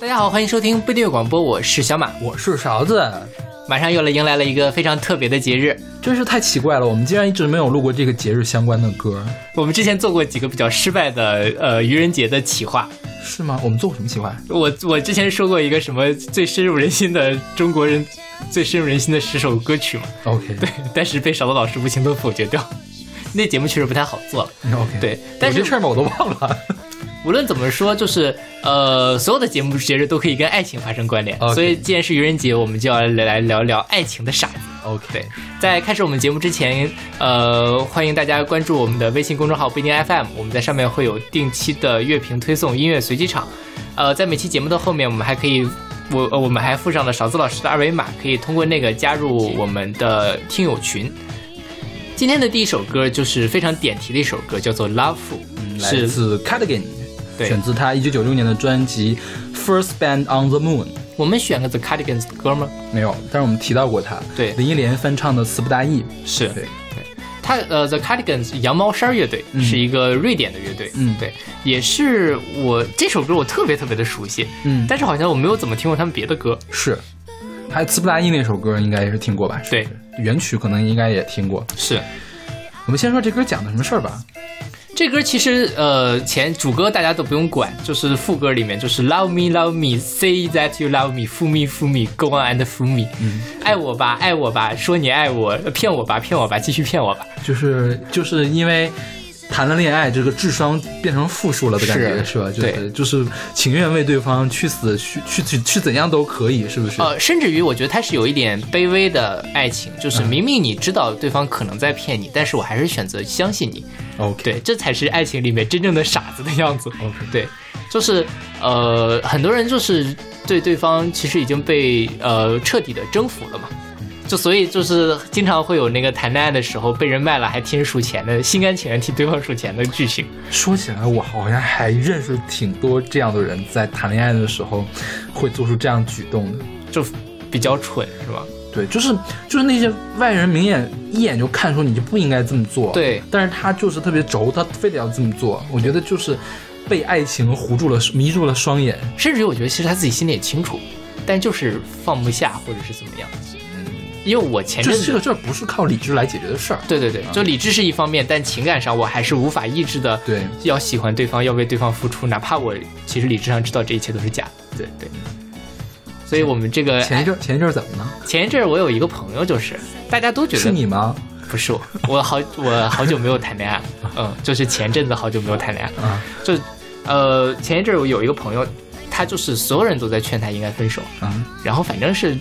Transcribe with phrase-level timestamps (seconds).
[0.00, 3.10] 大家好，欢迎收听不订阅广播，我是小马，我是勺子。
[3.68, 9.24] 马上又来迎来了一个非常特别的节日，真是太奇怪了，我们竟然一直没有录过这个节日相关的歌。
[9.56, 12.88] 我们之前做过几个比较失败的呃愚人节的企划，
[13.24, 13.58] 是吗？
[13.64, 14.36] 我们做过什么企划？
[14.48, 18.06] 我我之前说过一个什么最深入人心的中国人
[18.50, 20.04] 最深入人心的十首歌曲嘛。
[20.24, 22.64] OK，对，但是被勺子老师无情的否决掉。
[23.34, 24.50] 那节目确实不太好做了。
[24.74, 26.56] OK，对，但是这事儿嘛我都忘了。
[27.24, 31.38] 无论怎么说，就是呃，所有的节目节日都可以跟爱情发生关联。
[31.54, 34.54] 所以，既然是愚人节，我们就要来聊聊爱情的傻子。
[34.84, 35.24] OK，
[35.60, 36.90] 在开始我们节目之前，
[37.20, 43.46] 呃，欢迎大家关注我们的微信公众号不一定 FM，我们在上面会有定期的乐评推送、音乐随机场。
[43.94, 45.64] 呃，在每期节目的后面，我们还可以，
[46.10, 51.12] 我我们还附上了勺子老师的二维码，可以通过那个加入我们的听友群。
[52.14, 55.16] 今天的第一首歌就是非常点题的一首歌，叫做《Love》，
[55.82, 56.82] 来自 Cardigan。
[57.38, 59.18] 选自他一九九六年的专辑
[59.56, 60.84] 《First Band on the Moon》。
[61.16, 62.68] 我们选个 The Cardigans 的歌吗？
[62.92, 64.20] 没有，但是我们提到过他。
[64.36, 66.00] 对，林忆莲翻唱的《词不达意》。
[66.24, 67.04] 是对对，
[67.42, 70.92] 他呃，The Cardigans 羊毛衫乐队是一个瑞典的乐队。
[70.94, 71.32] 嗯，对，
[71.64, 74.46] 也是我这首歌我特别特别的熟悉。
[74.64, 76.56] 嗯，但是好像我没有怎么听过他们别的歌。
[76.70, 76.96] 是，
[77.72, 79.60] 还有《词不达意》那首歌应该也是听过吧？
[79.70, 81.66] 对，原曲可能应该也听过。
[81.74, 81.98] 是，
[82.86, 84.20] 我们先说这歌讲的什么事儿吧。
[84.94, 92.58] 这歌其实，呃，前主歌大家都不用管，就是副歌里面就是 Love me, love me, say that you love me, fool me, fool me, go on
[92.58, 97.26] and fool me，嗯，爱我吧，爱我吧，说你爱我，骗我吧，骗我吧，继续骗我吧。
[97.42, 98.92] 就是就是因为
[99.52, 102.50] 谈了恋爱，这个智商变成负数了的感觉，是吧？
[102.50, 107.00] 就是就是情愿为对方去死，去去去去怎样都可以，是不是？
[107.02, 113.84] 呃，甚至于我觉得他是有一点卑微的爱情，就是明明你知道对方可能在骗你，但是我还是选择相信你。
[114.18, 116.90] OK，对，这才是爱情里面真正的傻子的样子。
[117.00, 117.46] OK，对，
[117.90, 118.26] 就是
[118.60, 120.14] 呃，很多人就是
[120.46, 123.68] 对对方其实已经被呃彻底的征服了嘛，
[124.32, 130.24] 就所以就是经常会有那个谈恋爱的时候被人卖了还替人数钱的，心甘情愿替对方数钱的剧情。
[130.50, 134.86] 说起来，我好像还认识挺多这样的人，在谈恋爱的时候
[135.34, 137.04] 会做出这样举动的，就
[137.50, 138.42] 比较蠢，是吧？
[138.72, 139.14] 对，就是
[139.50, 142.90] 就是那些外人明眼一眼就看出你就不应该这么做。
[142.94, 145.62] 对，但是他就是特别轴，他非得要这么做。
[145.70, 146.38] 我觉得就是
[146.88, 148.98] 被爱情糊住了，迷住了双眼。
[149.18, 150.80] 甚至于我觉得其实他自己心里也清楚，
[151.26, 153.28] 但就是放不下或者是怎么样。
[154.24, 156.80] 嗯，因为我前阵子这个事儿不是靠理智来解决的事儿。
[156.88, 160.16] 对对对，就理智是一方面，但情感上我还是无法抑制的。
[160.26, 162.74] 对，要喜欢对方，要为对方付出，哪怕我
[163.06, 164.78] 其实理智上知道这一切都是假的。
[164.78, 165.08] 对对。
[166.26, 168.10] 所以我们这个前一阵前一阵怎么呢？
[168.26, 169.78] 前一阵我有一个朋友，就是
[170.08, 171.14] 大家都觉得是你吗？
[171.50, 173.78] 不是我，我好我好久没有谈恋爱，
[174.16, 176.58] 嗯，就是前阵子好久没有谈恋爱，啊，就
[177.04, 178.66] 呃前一阵我有一个朋友，
[179.10, 182.34] 他就是所有人都在劝他应该分手，嗯，然后反正是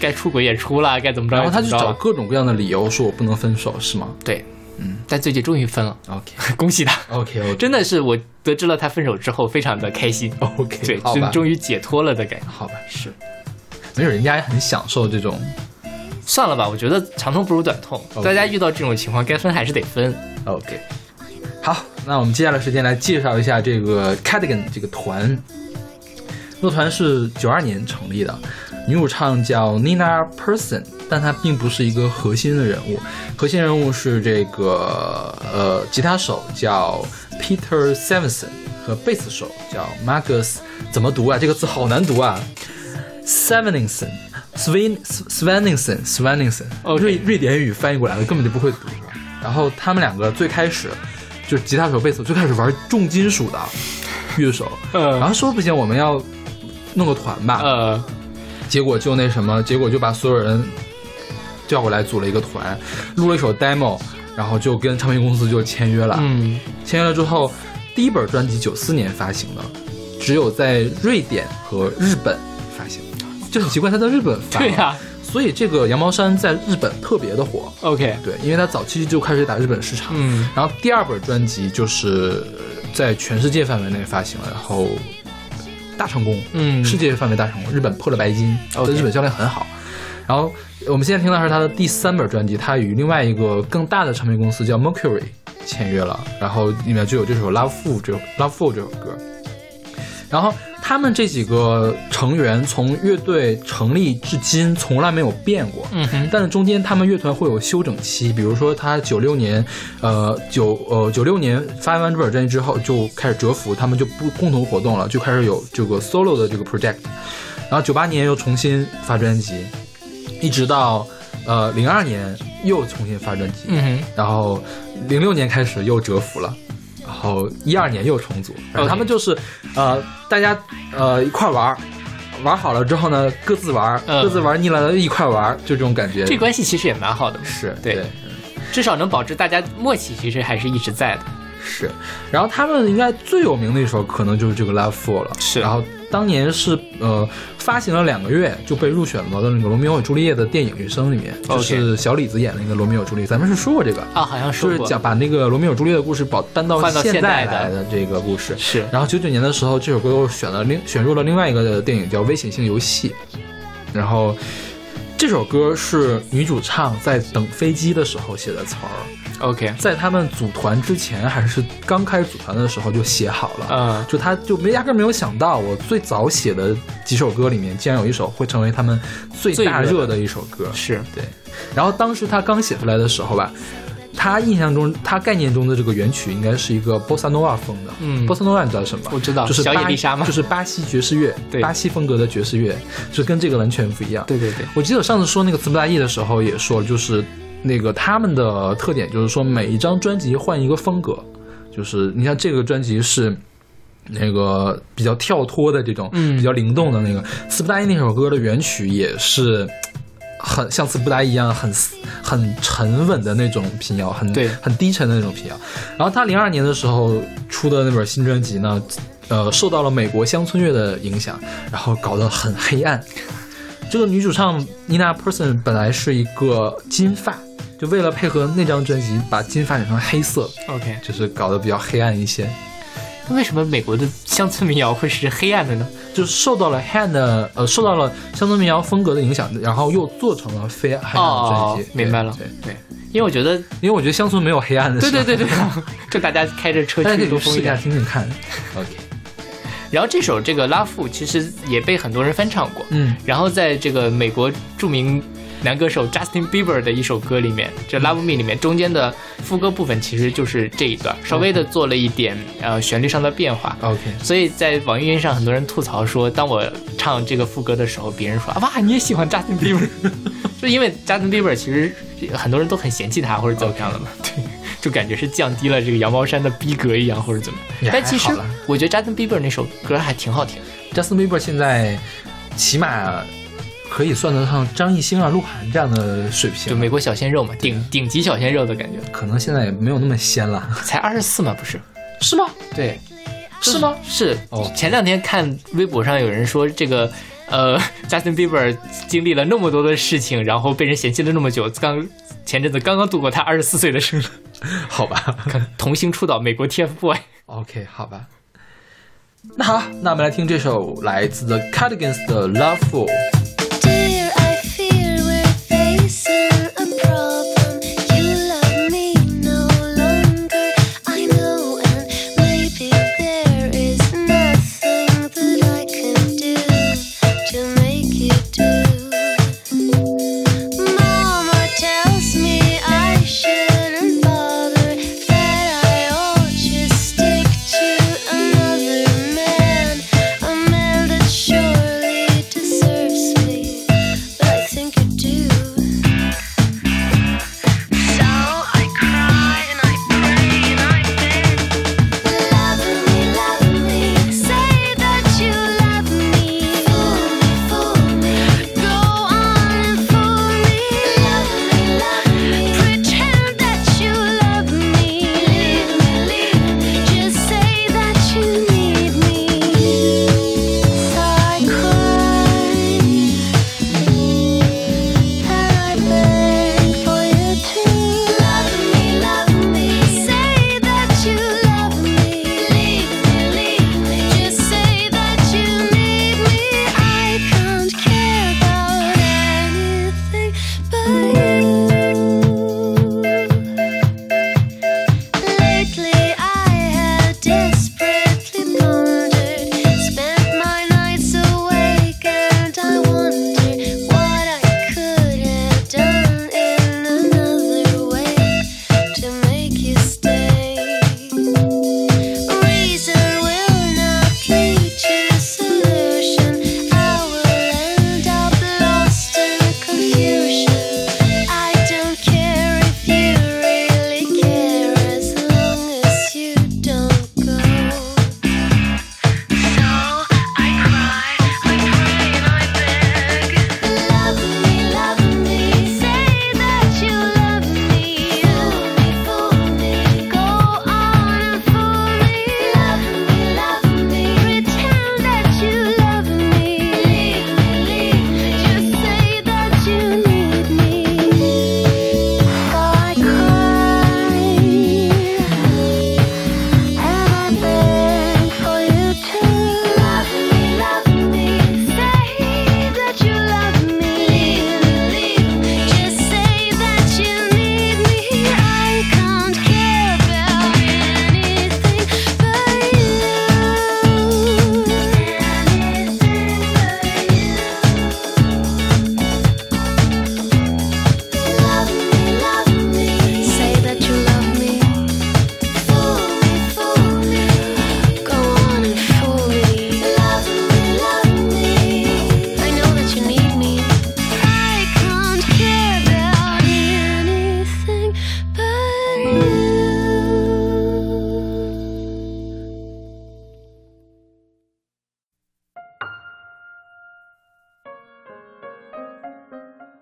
[0.00, 4.08] 该出轨也出了，该怎么着，然后他就找各种各样的理由说我不能分手，是吗？
[4.24, 4.44] 对。
[4.82, 13.12] 嗯，但最近终于分了，OK， 恭喜他，OK，OK，真的是我得知了他分手之后，非常的开心， OK，对，终终于解脱了的感觉，好吧，是，
[13.94, 15.38] 没有人家也很享受这种，
[16.24, 20.14] 算了吧，我觉得长痛不如短痛，大家遇到这种情况该分还是得分
[20.46, 20.80] ，OK，
[21.62, 25.36] 好，那我们接下来时间来介绍一下这个 Cardigan 这个团，
[26.60, 28.38] 乐团是九二年成立的，
[28.86, 30.82] 女主唱叫 Nina Persson。
[31.08, 33.00] 但她并不是一个核心的人物，
[33.36, 37.04] 核心人物是这个呃，吉他手叫
[37.42, 38.46] Peter Sevenson
[38.86, 40.58] 和贝斯手叫 Marcus，
[40.92, 41.36] 怎么读啊？
[41.36, 42.40] 这个字好难读啊
[43.24, 44.14] s e v e n i n s o n
[44.54, 46.28] s w e n s w e n i n s o n s w
[46.28, 48.86] e n i n s o n 瑞瑞典语翻译过来的根本就不会读？
[49.42, 50.88] 然后他们两个最开始
[51.48, 53.58] 就是吉他手、贝斯手最开始玩重金属的
[54.36, 56.22] 乐手，然后说不行，我们要
[56.94, 58.04] 弄个团吧，呃，
[58.68, 60.62] 结果就那什么，结果就把所有人。
[61.68, 62.76] 叫过来组了一个团，
[63.14, 63.96] 录了一首 demo，
[64.34, 66.16] 然后就跟唱片公司就签约了。
[66.20, 67.48] 嗯，签约了之后，
[67.94, 69.62] 第一本专辑九四年发行的，
[70.20, 72.36] 只有在瑞典和日本
[72.76, 73.00] 发行，
[73.52, 74.58] 就很奇怪，他在日本发。
[74.58, 77.72] 对呀，所以这个羊毛衫在日本特别的火。
[77.82, 80.08] OK，对，因为他早期就开始打日本市场。
[80.16, 82.42] 嗯，然后第二本专辑就是
[82.92, 84.88] 在全世界范围内发行了，然后
[86.00, 86.42] 大成功。
[86.54, 89.66] 嗯，世界范围大成功，日本破了白金，在日本销量很好。
[90.26, 90.50] 然后
[90.86, 95.20] 我们现在听到是他的第三本专辑，他与另外一个更大的唱片公司叫 Mercury
[95.66, 99.14] 签约了，然后里面就有这首《Love Fool》这《Love Fool》这首歌。
[100.30, 100.54] 然后
[100.90, 101.00] 他。
[101.00, 105.88] 们这几个成员从乐队成立至今从来没有变过。
[105.92, 109.64] 嗯哼，但是中间他们乐团会有休整期，比如说他九六年，
[110.02, 116.96] 呃九呃九六年发完这本专辑之后就开始蛰伏，他们就不共同活动了，就开始有这个 solo 的这个 project，
[117.70, 119.64] 然后九八年又重新发专辑，
[120.42, 121.06] 一直到
[121.46, 124.62] 呃零二年又重新发专辑，嗯哼，然后
[125.08, 126.54] 零六年开始又蛰伏了。
[127.10, 129.36] 然后一二年又重组，然后他们就是，
[129.74, 130.56] 呃，大家
[130.96, 131.76] 呃一块玩儿，
[132.44, 134.22] 玩好了之后呢，各自玩，嗯。
[134.22, 136.24] 各自玩腻了一块玩，就这种感觉。
[136.24, 137.94] 这关系其实也蛮好的，是对。
[137.94, 138.04] 对。
[138.70, 141.22] 至少能保持大家默契，其实还是一直在的。
[141.64, 141.90] 是，
[142.30, 145.32] 然后他们应该最有名的一首可能就是这个《Love Fool》了。
[145.40, 145.58] 是。
[145.58, 147.28] 然后当年是呃
[147.58, 158.54] 发行了两个月就被入选了的那个《罗密欧与朱丽叶》的电影原声里面，就是小李子演的那个《罗密欧与朱丽叶》，咱们是说过这个，啊，好像说过，就是讲把那个罗密欧与朱丽叶的故事保搬到现在来的这个故事。
[158.58, 158.84] 是。
[158.90, 163.10] 然后九九年的时候，这首歌又选了另选入了另外一个电影叫《危险性游戏》，
[163.92, 164.36] 然后
[165.20, 173.66] 这首歌是女主唱在等飞机的时候写的词儿，OK，在他们组团之前还是刚开始组团的时候就写好了。
[173.70, 176.74] 嗯，就他就没压根儿没有想到，我最早写的
[177.04, 178.98] 几首歌里面，竟然有一首会成为他们
[179.38, 180.70] 最大热的一首歌。
[180.72, 181.02] 是。
[181.14, 181.22] 对，
[181.74, 183.52] 然后当时他刚写出来的时候吧，
[184.16, 187.92] 他印象中他概念中的这个原曲应该是一个波萨诺瓦风的。
[188.00, 189.04] 嗯波萨诺瓦你知道什么？
[189.12, 192.76] 我知道就是小野丽莎吗就是巴西爵士乐，对巴西风格的爵士乐，
[193.12, 194.24] 就跟这个完全不一样。
[194.26, 197.24] 对对对，我记得我上次说那个词不达意的时候也说，就是
[197.62, 201.18] 那个他们的特点就是说每一张专辑换一个风格，
[201.74, 203.36] 就是你像这个专辑是。
[204.12, 209.68] 那个比较跳脱的这种，嗯比较灵动的那个词不达意那首歌的原曲也是
[210.42, 211.72] 很像词不达意一样很
[212.22, 215.56] 很沉稳的那种平遥，很对很低沉的那种平遥。
[215.96, 218.82] 然后他零二年的时候出的那本新专辑呢，
[219.28, 221.38] 呃，受到了美国乡村乐的影响，
[221.70, 223.02] 然后搞得很黑暗。
[223.90, 227.36] 这个女主唱 Nina Persson 本来是一个金发，
[227.78, 232.48] 就为了配合那张专辑，把金发染成黑色，OK，就是搞得比较黑暗一些。
[233.30, 235.86] 那为什么美国的乡村民谣会是黑暗的呢？
[236.12, 242.76] 就是受到了黑暗的呃，受到了乡村民谣风格的影响，然后又做成了非黑暗的专哦辑。，明白了对，对，对，
[243.12, 245.00] 因为我觉得，因为我觉得乡村没有黑暗的。
[245.00, 245.46] 对对对对，
[246.10, 247.76] 就大家开着车去试一下。
[247.76, 248.28] 听听看。
[248.74, 248.88] OK，
[249.92, 255.22] 然后这首这个《拉夫》其实也被很多人翻唱过，嗯，然后在这个美国著名
[255.62, 259.14] 男歌手 Justin Bieber 的一首歌里面，这《Love Me》里面中间的
[259.44, 263.76] 副歌部分其实就是这一段，稍微的做了一点呃旋律上的变化。
[263.82, 266.64] OK，所以在网易云上，很多人吐槽说，当我
[266.96, 269.88] 唱这个副歌的时候，别人说哇，你也喜欢 Justin Bieber，
[270.60, 271.94] 就因为 Justin Bieber 其实
[272.32, 274.42] 很多人都很嫌弃他或者怎么样的嘛，对，
[274.80, 277.90] 就感觉是降低了这个羊毛衫的逼格一样或者怎么样。
[277.92, 278.28] 但其实
[278.66, 280.60] 我觉得 Justin Bieber 那首歌还挺好听。
[280.94, 281.98] Justin Bieber 现在
[282.56, 283.22] 起码
[283.90, 291.80] 可以算得上张艺兴啊、鹿晗这样的水平，就美国小鲜肉嘛，顶顶级小鲜肉的感觉，可能现在也没有那么鲜了，才二十四嘛，不是？
[292.20, 292.46] 是吗？
[292.74, 292.98] 对，
[293.60, 293.94] 是吗？
[294.02, 294.38] 是。
[294.50, 297.10] 哦前两天看微博上有人说这个。
[297.50, 297.76] 呃，
[298.08, 298.76] Justin Bieber
[299.08, 302.06] 经历了那么多的事情，然后被人嫌弃了那么久，刚
[302.46, 304.24] 前阵子刚刚度过他二十四岁的生日，
[304.88, 305.36] 好吧
[305.76, 307.16] 童星出道，美国 TFBOY。
[307.46, 308.28] ，OK，好吧。
[309.56, 313.08] 那好，那我们来听这首来自 The Cardigans 的《Loveful》。
[313.08, 313.39] Dear,
[317.02, 317.39] control.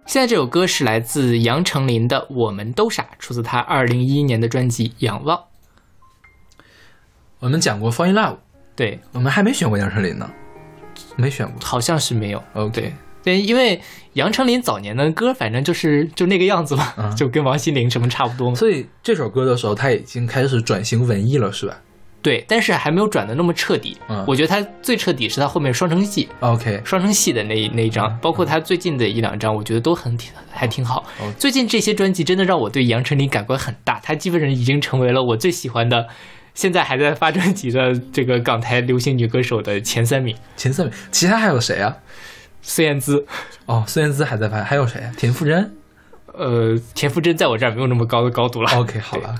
[0.08, 5.36] 现在这首歌是来自杨丞琳的《我们都傻》，出自他二零一一年的专辑《仰望》。
[7.40, 8.32] 我们讲过《Fall in Love》，
[8.74, 10.30] 对，我们还没选过杨丞琳呢，
[11.16, 11.56] 没选过。
[11.62, 12.42] 好像是没有。
[12.54, 13.78] OK，对对，因为
[14.14, 18.56] 杨丞琳早年的歌，反正就是就那个样子嘛，嗯就跟王心凌什么差不多嘛。
[18.56, 21.82] 所以这首歌的时候，他已经开始转型文艺了，是吧
[22.20, 23.96] 对，但是还没有转的那么彻底。
[24.08, 26.28] 嗯我觉得他最彻底是他后面双城记。
[26.40, 31.32] ？OK，双城系的那那一张嗯，包括他最近的一两张，我觉得都很挺还挺好哦。
[31.38, 36.08] 最近这些专辑真的让我对杨丞琳感官很大，他基本上已经成为了我最喜欢的，
[36.54, 40.36] 现在还在发专辑的这个港台流行女歌手的前三名。
[40.56, 41.96] 前三名，其他还有谁啊？
[42.60, 43.24] 孙燕姿，
[43.66, 45.12] 哦，孙燕姿还在发，还有谁啊？
[45.16, 45.74] 田馥甄。
[46.34, 48.70] 呃，田馥甄在我这儿没有那么高的高度了。
[48.76, 49.34] OK，好了，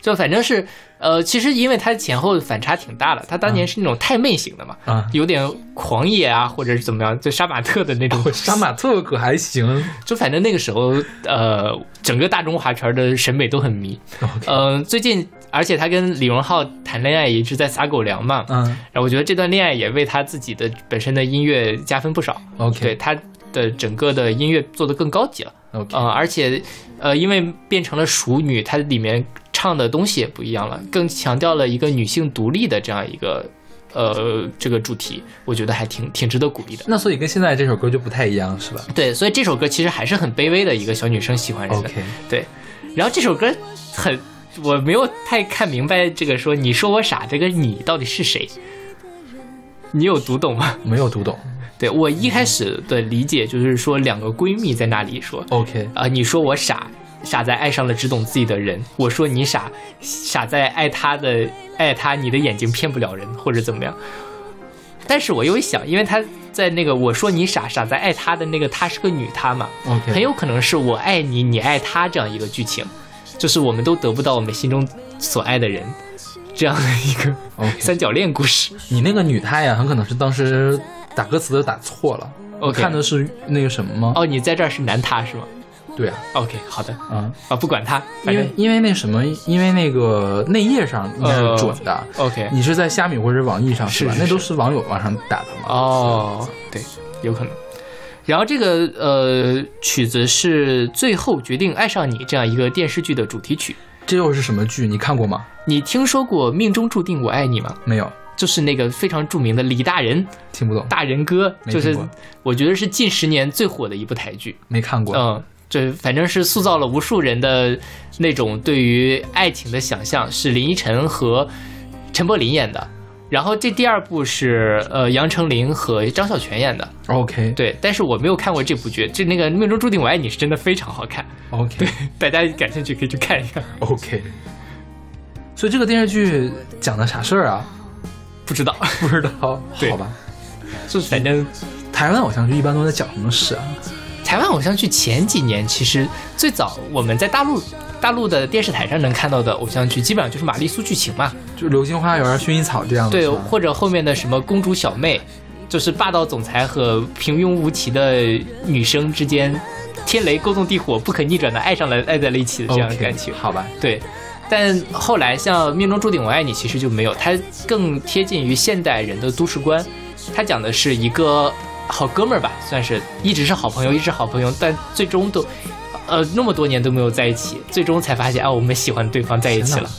[0.00, 0.66] 就反正是，
[0.98, 8.20] 呃，其实因为他前后反差挺大的，他当年是那种太妹型的嘛，啊，有点狂野啊，或者是怎么样，就杀马特的那种。
[8.24, 9.84] 哦杀马特可还行。
[10.04, 13.98] 就反正那个时候，呃，整个大中华圈的审美都很迷。
[14.46, 23.16] 嗯、最近，而且他跟李荣浩谈恋爱也一直在撒狗粮嘛，嗯然后我觉得这段恋爱也为他自己的本身的音乐加分不少，对，OK，对他
[23.52, 25.52] 的整个的音乐做得更高级了。
[25.72, 26.60] OK，呃，而且
[26.98, 29.24] 呃，因为变成了熟女，它里面
[29.60, 33.44] 唱的东西也不一样了，更强调了一个女性独立的这样一个
[33.92, 36.84] 呃这个主题，我觉得还挺挺值得鼓励的。
[36.86, 41.88] 那所以跟现在这首歌就不太一样，是吧对，所以这首歌其实还是很卑微的一个小女生喜欢人的。
[41.88, 42.44] ？OK，对，
[42.94, 43.52] 然后这首歌
[43.92, 44.16] 很，
[44.62, 48.48] 我没有太看明白这个说你说我傻，这个你到底是谁？
[49.90, 50.76] 你有读懂吗？
[50.86, 51.36] 没有读懂。
[51.80, 56.88] 对我一开始的理解就是说两个闺蜜在那里说，OK，啊、你说我傻，
[57.22, 59.70] 傻在爱上了只懂自己的人；我说你傻，
[60.00, 63.94] 傻在爱他的爱他，你的眼睛骗不了人，或者怎么样。
[65.06, 66.22] 但是我又一想，因为他
[66.52, 69.68] 在那个我说你傻，傻在爱他的那个他是个女他嘛
[70.06, 72.84] 很有可能是我爱你，你爱他这样一个剧情，
[73.38, 74.86] 就是我们都得不到我们心中
[75.18, 75.82] 所爱的人，
[76.54, 77.34] 这样的一个。
[77.80, 78.72] 三角恋故事。
[78.88, 80.78] 你那个女她呀，很可能是当时
[81.14, 82.30] 打歌词都打错了。
[82.60, 84.12] 我看的是那个什么吗？
[84.14, 85.44] 哦，你在这儿是男他是吗
[85.98, 92.06] 对啊，？OK，好的嗯，啊，不管他，因为因为那什么，因为那个内页上应该是准的。
[92.16, 92.48] OK。
[92.52, 93.92] 你是在虾米或者网易上吧？
[93.92, 95.68] 是吧那都是网友往上打的嘛。
[95.68, 96.80] 哦，对，
[97.22, 97.52] 有可能。
[98.24, 103.74] 然后这个呃曲子是最后决定爱上你这样一个电视剧的主题曲。
[104.06, 104.86] 这又是什么剧？
[104.86, 105.44] 你看过吗？
[105.66, 107.74] 你听说过《命中注定我爱你》吗？
[107.84, 111.96] 没有，就是那个非常著名的李大人听不懂，大人哥，就是
[112.42, 114.56] 我觉得是近十年最火的一部台剧。
[114.68, 115.14] 没看过。
[115.16, 117.78] 嗯，这反正是塑造了无数人的
[118.18, 121.48] 那种对于爱情的想象，是林依晨和
[122.12, 122.88] 陈柏霖演的。
[123.30, 131.86] 然后这第二部是呃杨丞琳和张孝全演的，OK 对，但是我没有看过这部剧，这那个《命中注定我爱你》是真的非常好看，OK
[132.18, 133.62] 对大家感兴趣可以去看一看。
[133.80, 134.22] OK。
[135.54, 137.66] 所以这个电视剧讲的啥事儿啊？
[138.46, 140.10] 不知道，不知道，对好吧。
[140.88, 141.46] 就反正
[141.92, 143.62] 台湾偶像剧一般都在讲什么事啊？
[144.28, 146.06] 台湾偶像剧前几年其实
[146.36, 147.62] 最早我们在大陆
[147.98, 153.12] 大陆的电视台上能看到的偶像剧，基本上就是玛丽苏剧情嘛，就《流星花园》《薰衣草》这样的。
[153.12, 155.18] 对，或者后面的什么公主小妹，
[155.66, 158.20] 就是霸道总裁和平庸无奇的
[158.66, 159.58] 女生之间，
[160.04, 163.32] 天雷勾动地火，不可逆转的爱上了，爱在了一起的这样的感情。
[163.32, 163.66] 好吧。
[163.80, 163.98] 对，
[164.50, 167.32] 但后来像《命中注定我爱你》其实就没有，它
[167.66, 169.82] 更贴近于现代人的都市观。
[170.36, 171.50] 它讲的是一个
[171.88, 175.44] 好哥们儿吧，算是一直是好朋友，一直好朋友，但最终都，
[176.06, 179.90] 呃，那么多年都没有在一起，最终才发现啊，我们喜欢对方在一起了。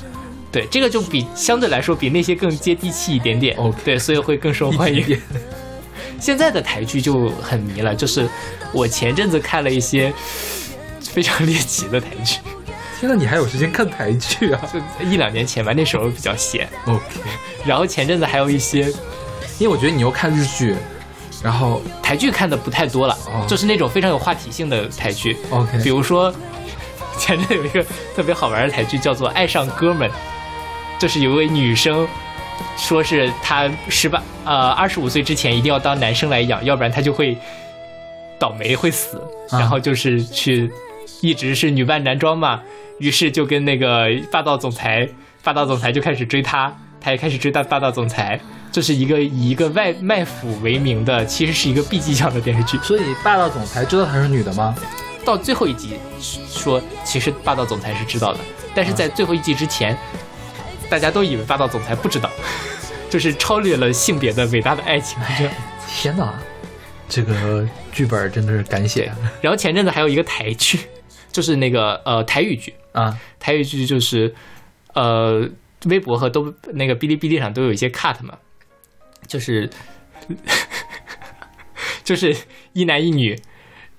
[0.51, 3.55] 对，这个就比相对来说比那些更接地气一点点。
[3.57, 5.19] OK 对，所以会更受欢迎。
[6.19, 8.27] 现在的台剧就很迷了，就是
[8.71, 10.13] 我前阵子看了一些
[11.01, 12.39] 非常猎奇的台剧。
[12.99, 16.67] 天呐，你还有时间看台剧啊 就一两年前吧，那时候比较闲。
[16.85, 17.03] ？OK，
[17.65, 18.91] 然后前阵子还有一些
[19.59, 20.75] 因为我觉得你又看日剧，
[21.43, 26.33] 然后台剧看的不太多了，哦就是那种非常有话题性的台剧，OK，比如说
[27.17, 30.09] 前阵有一个特别好玩的台剧叫做《爱上哥们》，
[30.99, 32.07] 就是有一位女生。
[32.75, 37.37] 说是她十八呃二十五岁之前一定要当男生来养，要不然她就会
[38.37, 39.17] 倒霉会死。
[39.49, 40.69] 啊然后就是去
[41.21, 42.61] 一直是女扮男装嘛，
[42.99, 45.07] 于是就跟那个霸道总裁，
[45.41, 48.37] 霸道总裁就开始追她，她也开始追大霸道总裁。
[48.71, 52.77] 这是一个以一个外卖腐为名的，其实是一个 B 级向的电视剧。
[52.79, 54.75] 所以霸道总裁知道她是女的吗？
[55.25, 58.39] 到最后一集说，其实霸道总裁是知道的，
[58.73, 59.97] 但是在最后一集之前，
[60.89, 62.29] 大家都以为霸道总裁不知道，
[63.09, 65.19] 就是超越了性别的伟大的爱情。
[65.37, 65.53] 这样
[65.87, 66.33] 天哪，
[67.07, 69.11] 这个剧本真的是敢写
[69.41, 70.79] 然后前阵子还有一个台剧，
[71.31, 73.15] 就是那个呃台语剧，啊！
[73.39, 74.33] 台语剧就是
[74.93, 75.47] 呃
[75.85, 78.35] 微博和都那个哔哩哔哩上都有一些 cut 嘛，
[79.29, 79.69] 就是
[82.03, 82.35] 就是
[82.73, 83.39] 一男一女，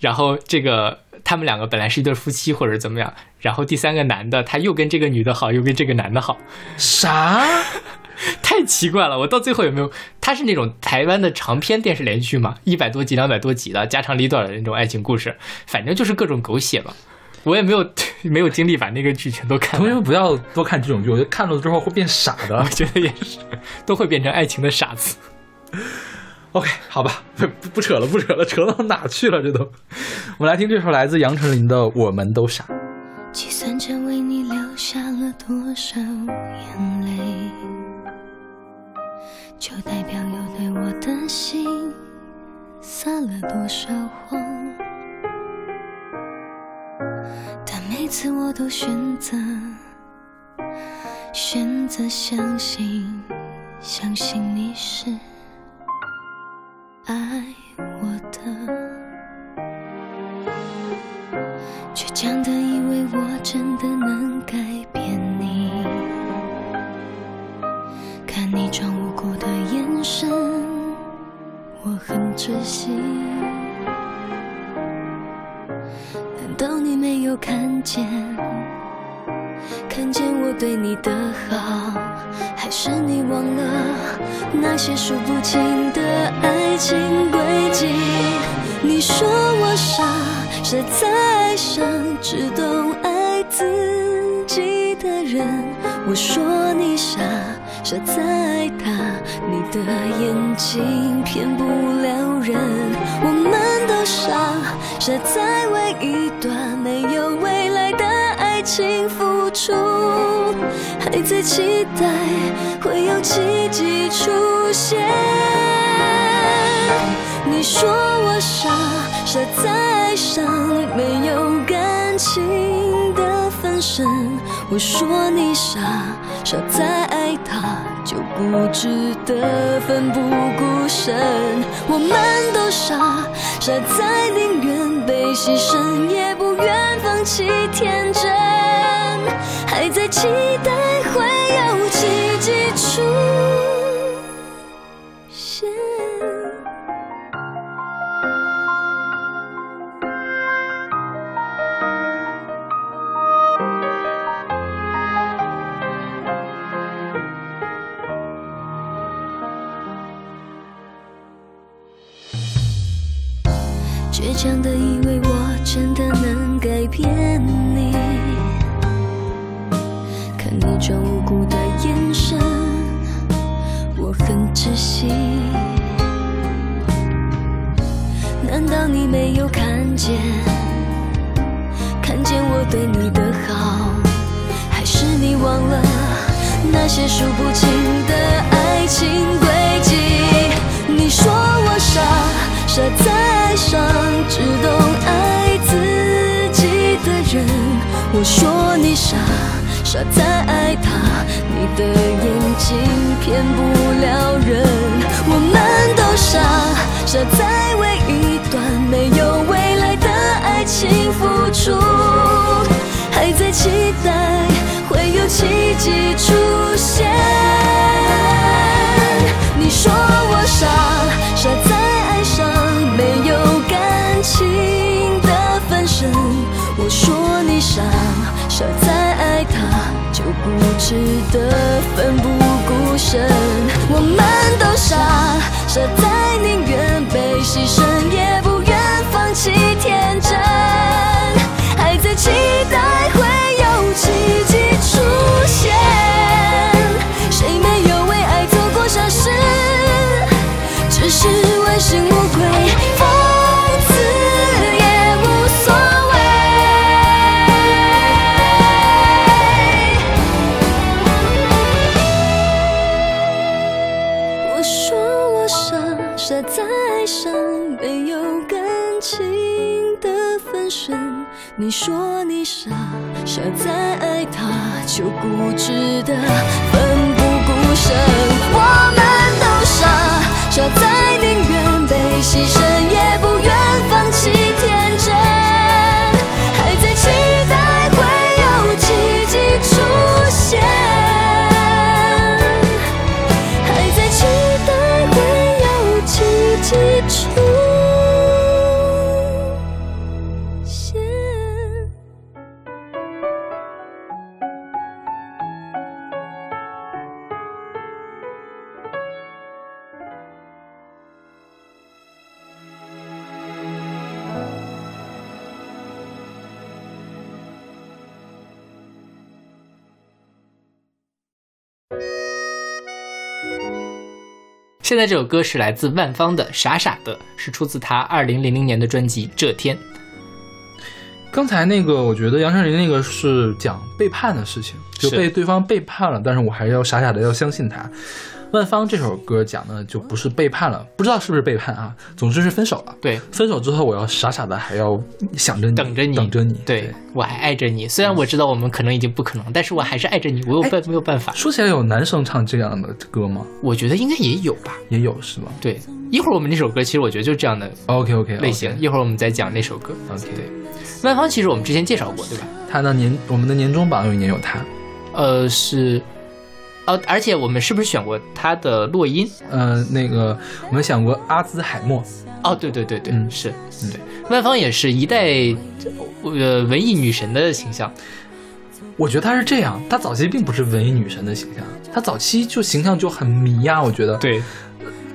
[0.01, 6.37] 然后这个他们两个本来是一对夫妻或者怎么样，然后第三个男的他又跟这个女的好，又跟这个男的好，
[6.77, 7.47] 啥？
[8.43, 9.19] 太奇怪了。
[9.21, 9.91] 我到最后有没有？
[10.21, 16.93] 它是那种台湾的长篇电视连续剧嘛，一百多集、两百多集的家长里短的那种爱情故事，反正就是各种狗血嘛。
[17.45, 17.91] 我也没有
[18.25, 22.65] 没有精力把那个剧全都看完同学们不要多看这种剧，我觉得看了之后会变傻的 我。
[22.69, 23.39] 觉得也是，
[23.87, 25.17] 都会变成爱情的傻子。
[26.53, 29.41] OK，好吧，不不不扯了，不扯了，扯到哪去了？
[29.41, 29.71] 这都。
[30.39, 32.65] 我们来听这首来自杨丞琳的《我们都傻》。
[33.33, 37.51] 计算着为你流下了多少眼泪，
[39.57, 41.95] 就代表又对我的心
[42.81, 43.89] 撒了多少
[44.27, 44.90] 谎。
[48.11, 49.37] 每次我都选择
[51.33, 53.23] 选择相信，
[53.81, 55.17] 相信你是
[57.07, 57.45] 爱
[57.79, 58.41] 我的。
[61.95, 64.57] 倔强的以为我真的能改
[64.93, 65.71] 变你，
[68.27, 70.29] 看你装无辜的眼神，
[71.85, 72.91] 我很窒息。
[76.61, 78.07] 难道你没有看见？
[79.89, 81.11] 看见我对你的
[81.49, 81.99] 好，
[82.55, 83.63] 还是你忘了
[84.53, 85.59] 那些数不清
[85.95, 86.03] 的
[86.43, 86.99] 爱情
[87.31, 87.41] 轨
[87.73, 87.87] 迹？
[88.83, 90.05] 你说我傻，
[90.63, 91.83] 傻在爱上
[92.21, 93.65] 只懂爱自
[94.47, 95.65] 己的人。
[96.07, 97.21] 我说你傻，
[97.83, 98.93] 傻在爱他，
[99.49, 99.81] 你的
[100.21, 102.61] 眼睛骗不了人。
[103.23, 103.51] 我们
[104.21, 104.29] 傻，
[104.99, 108.05] 傻在为一段没有未来的
[108.37, 109.73] 爱情付出，
[110.99, 112.07] 还在期待
[112.83, 114.31] 会有奇迹出
[114.73, 115.01] 现。
[117.47, 118.69] 你说我傻，
[119.25, 120.45] 傻在爱上
[120.95, 124.07] 没有感情的分身。
[124.71, 125.81] 我说你傻，
[126.43, 130.21] 傻在爱他就不值得奋不
[130.59, 131.15] 顾身。
[131.87, 132.11] 我们
[132.53, 132.97] 都傻，
[133.61, 138.23] 傻在宁愿被牺牲，也不愿放弃天真，
[139.67, 140.27] 还在期
[140.65, 140.73] 待
[141.13, 141.23] 会
[141.55, 142.07] 有奇
[142.41, 143.03] 迹出
[179.11, 180.17] 没有看见？
[182.01, 183.91] 看见我对你的好，
[184.71, 185.83] 还是你忘了
[186.71, 187.69] 那些数不清
[188.07, 188.15] 的
[188.53, 189.09] 爱情
[189.41, 189.49] 轨
[189.83, 189.97] 迹？
[190.87, 192.01] 你说我傻，
[192.69, 193.83] 傻在爱上
[194.29, 194.71] 只懂
[195.05, 195.75] 爱自
[196.53, 197.45] 己的人。
[198.13, 199.17] 我说你傻，
[199.83, 200.89] 傻在爱他，
[201.51, 202.79] 你的眼睛
[232.01, 232.31] 奋不
[232.67, 233.29] 顾身。
[233.91, 234.25] 我们
[234.59, 234.97] 都傻，
[235.69, 238.75] 傻在宁愿被牺牲，也不愿
[239.13, 240.33] 放弃天真，
[241.77, 242.31] 还在期
[242.71, 242.79] 待
[243.13, 243.21] 会
[243.59, 244.09] 有奇
[244.47, 244.97] 迹出
[245.45, 245.90] 现。
[275.21, 276.15] 固执的
[276.73, 276.81] 奋
[277.15, 277.95] 不顾身。
[278.53, 278.57] 我
[278.97, 278.99] 们
[279.41, 279.81] 都傻，
[280.51, 280.81] 傻在
[281.21, 282.59] 宁愿被牺牲，
[324.91, 329.77] 现在这首歌是来自万芳的《傻傻的》，是出自他二零零零年的专辑《这天》。
[331.31, 337.89] 刚才那个，我觉得杨丞琳那个是讲背叛的事情，就被对方背叛了，但是我还是要傻傻的要相信他。
[338.53, 342.95] 万芳这首歌讲的就不是背叛了，不知道是不是背叛啊，总之是分手了。
[343.01, 345.01] 对，分手之后我要傻傻的还要
[345.37, 346.55] 想着你，等着你，等着你。
[346.67, 351.33] 对我还爱着你，虽然我知道我们可能已经不可能，但是我还是爱着你，我有办没有办法？
[351.33, 353.47] 说起来有男生唱这样的歌吗？
[353.63, 355.47] 我觉得应该也有吧，也有是吗？
[355.61, 355.79] 对，
[356.11, 359.95] 一会儿我们那首歌其实我觉得就是这样的 OK OK 类型，一会儿我们再讲那首歌。
[360.13, 360.45] OK，对，
[361.05, 362.47] 万芳其实我们之前介绍过，对吧？
[362.69, 364.59] 他的年我们的年终榜有一年有他，
[365.13, 366.01] 呃是，
[366.87, 369.29] 呃，而且我们是不是选过他的落音？
[369.51, 370.37] 呃，那个
[370.69, 372.03] 我们想过阿兹海默，
[372.43, 373.31] 哦，对对对对，嗯。
[373.31, 373.53] 是，
[373.91, 375.29] 对，万芳也是一代
[376.23, 377.93] 呃文艺女神的形象。
[378.97, 384.43] 我觉得她是这样，她早期并不是文艺女神的形象，她早期就形象就很迷呀、我觉得，对，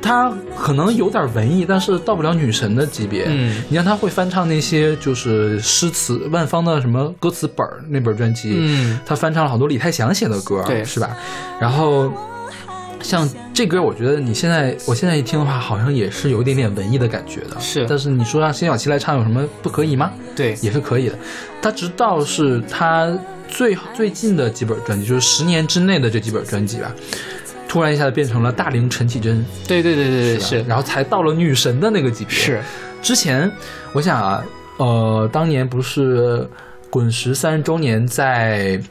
[0.06, 3.26] 她可能有点文艺，但是到不了女神的级别。
[3.28, 11.18] 嗯你看她会翻唱那些就是诗词，万芳的什么歌词本儿那本专辑，嗯，她翻唱了好多李泰祥写的歌，对是吧？
[11.60, 12.14] 然后
[13.02, 17.60] 像这歌，我觉得你现在我现在一听的话，好像也是有一点点文艺的感觉的。
[17.60, 20.12] 是但是你说让辛晓琪来唱有什么不可以吗？
[20.36, 21.16] 对，也是可以的。
[21.62, 23.12] 他直到是他
[23.48, 26.92] 最最近的几本专辑，就是十年之内的这几本专辑吧，
[27.76, 32.34] 突然一下子变成了大龄陈绮贞，对对对对对，吧是然后才到了女神的那个级别。
[32.34, 32.62] 是，
[33.02, 33.52] 之前
[33.92, 34.42] 我想啊，
[34.78, 36.50] 呃，当年不是
[36.90, 38.82] 滚石三十周年在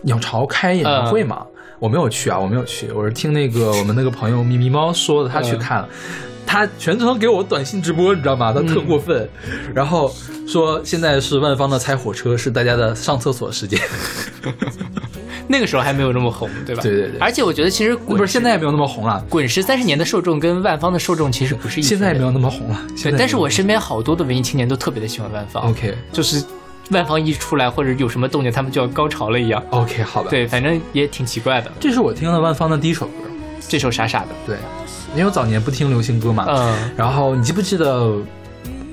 [0.00, 1.44] 鸟巢开演唱会嘛？
[1.78, 5.88] 我没有去啊，我没有去，我是听那个我们那个朋友咪咪猫说的，他去看了。
[6.46, 8.50] 他全程给我短信直播，你知道吗？
[8.50, 9.28] 他特过分，
[9.74, 10.10] 然后
[10.48, 13.78] 说现在是万芳的猜火车，是大家的上厕所时间。
[15.48, 16.82] 那个时候还没有那么红，对吧？
[16.82, 21.88] 对对对而且我觉得其实滚不是现在也没有那么红了，滚石三十年的受众跟万芳的受众其实不是一有。
[21.88, 22.80] 现在也没有那么红了。
[22.96, 26.42] 现对，在但是我身边好多的文艺青年都特别的喜欢万芳 OK 就是
[26.90, 29.62] 万芳一出来或者有什么动静，他们就要高潮了一样。
[29.70, 31.70] OK 好吧。，对，反正也挺奇怪的。
[31.80, 33.12] 这是我听的万芳的第一首歌。
[33.66, 34.56] 这首傻傻的，对，
[35.14, 38.14] 因为我早年不听流行歌嘛，嗯，然后你记不记得，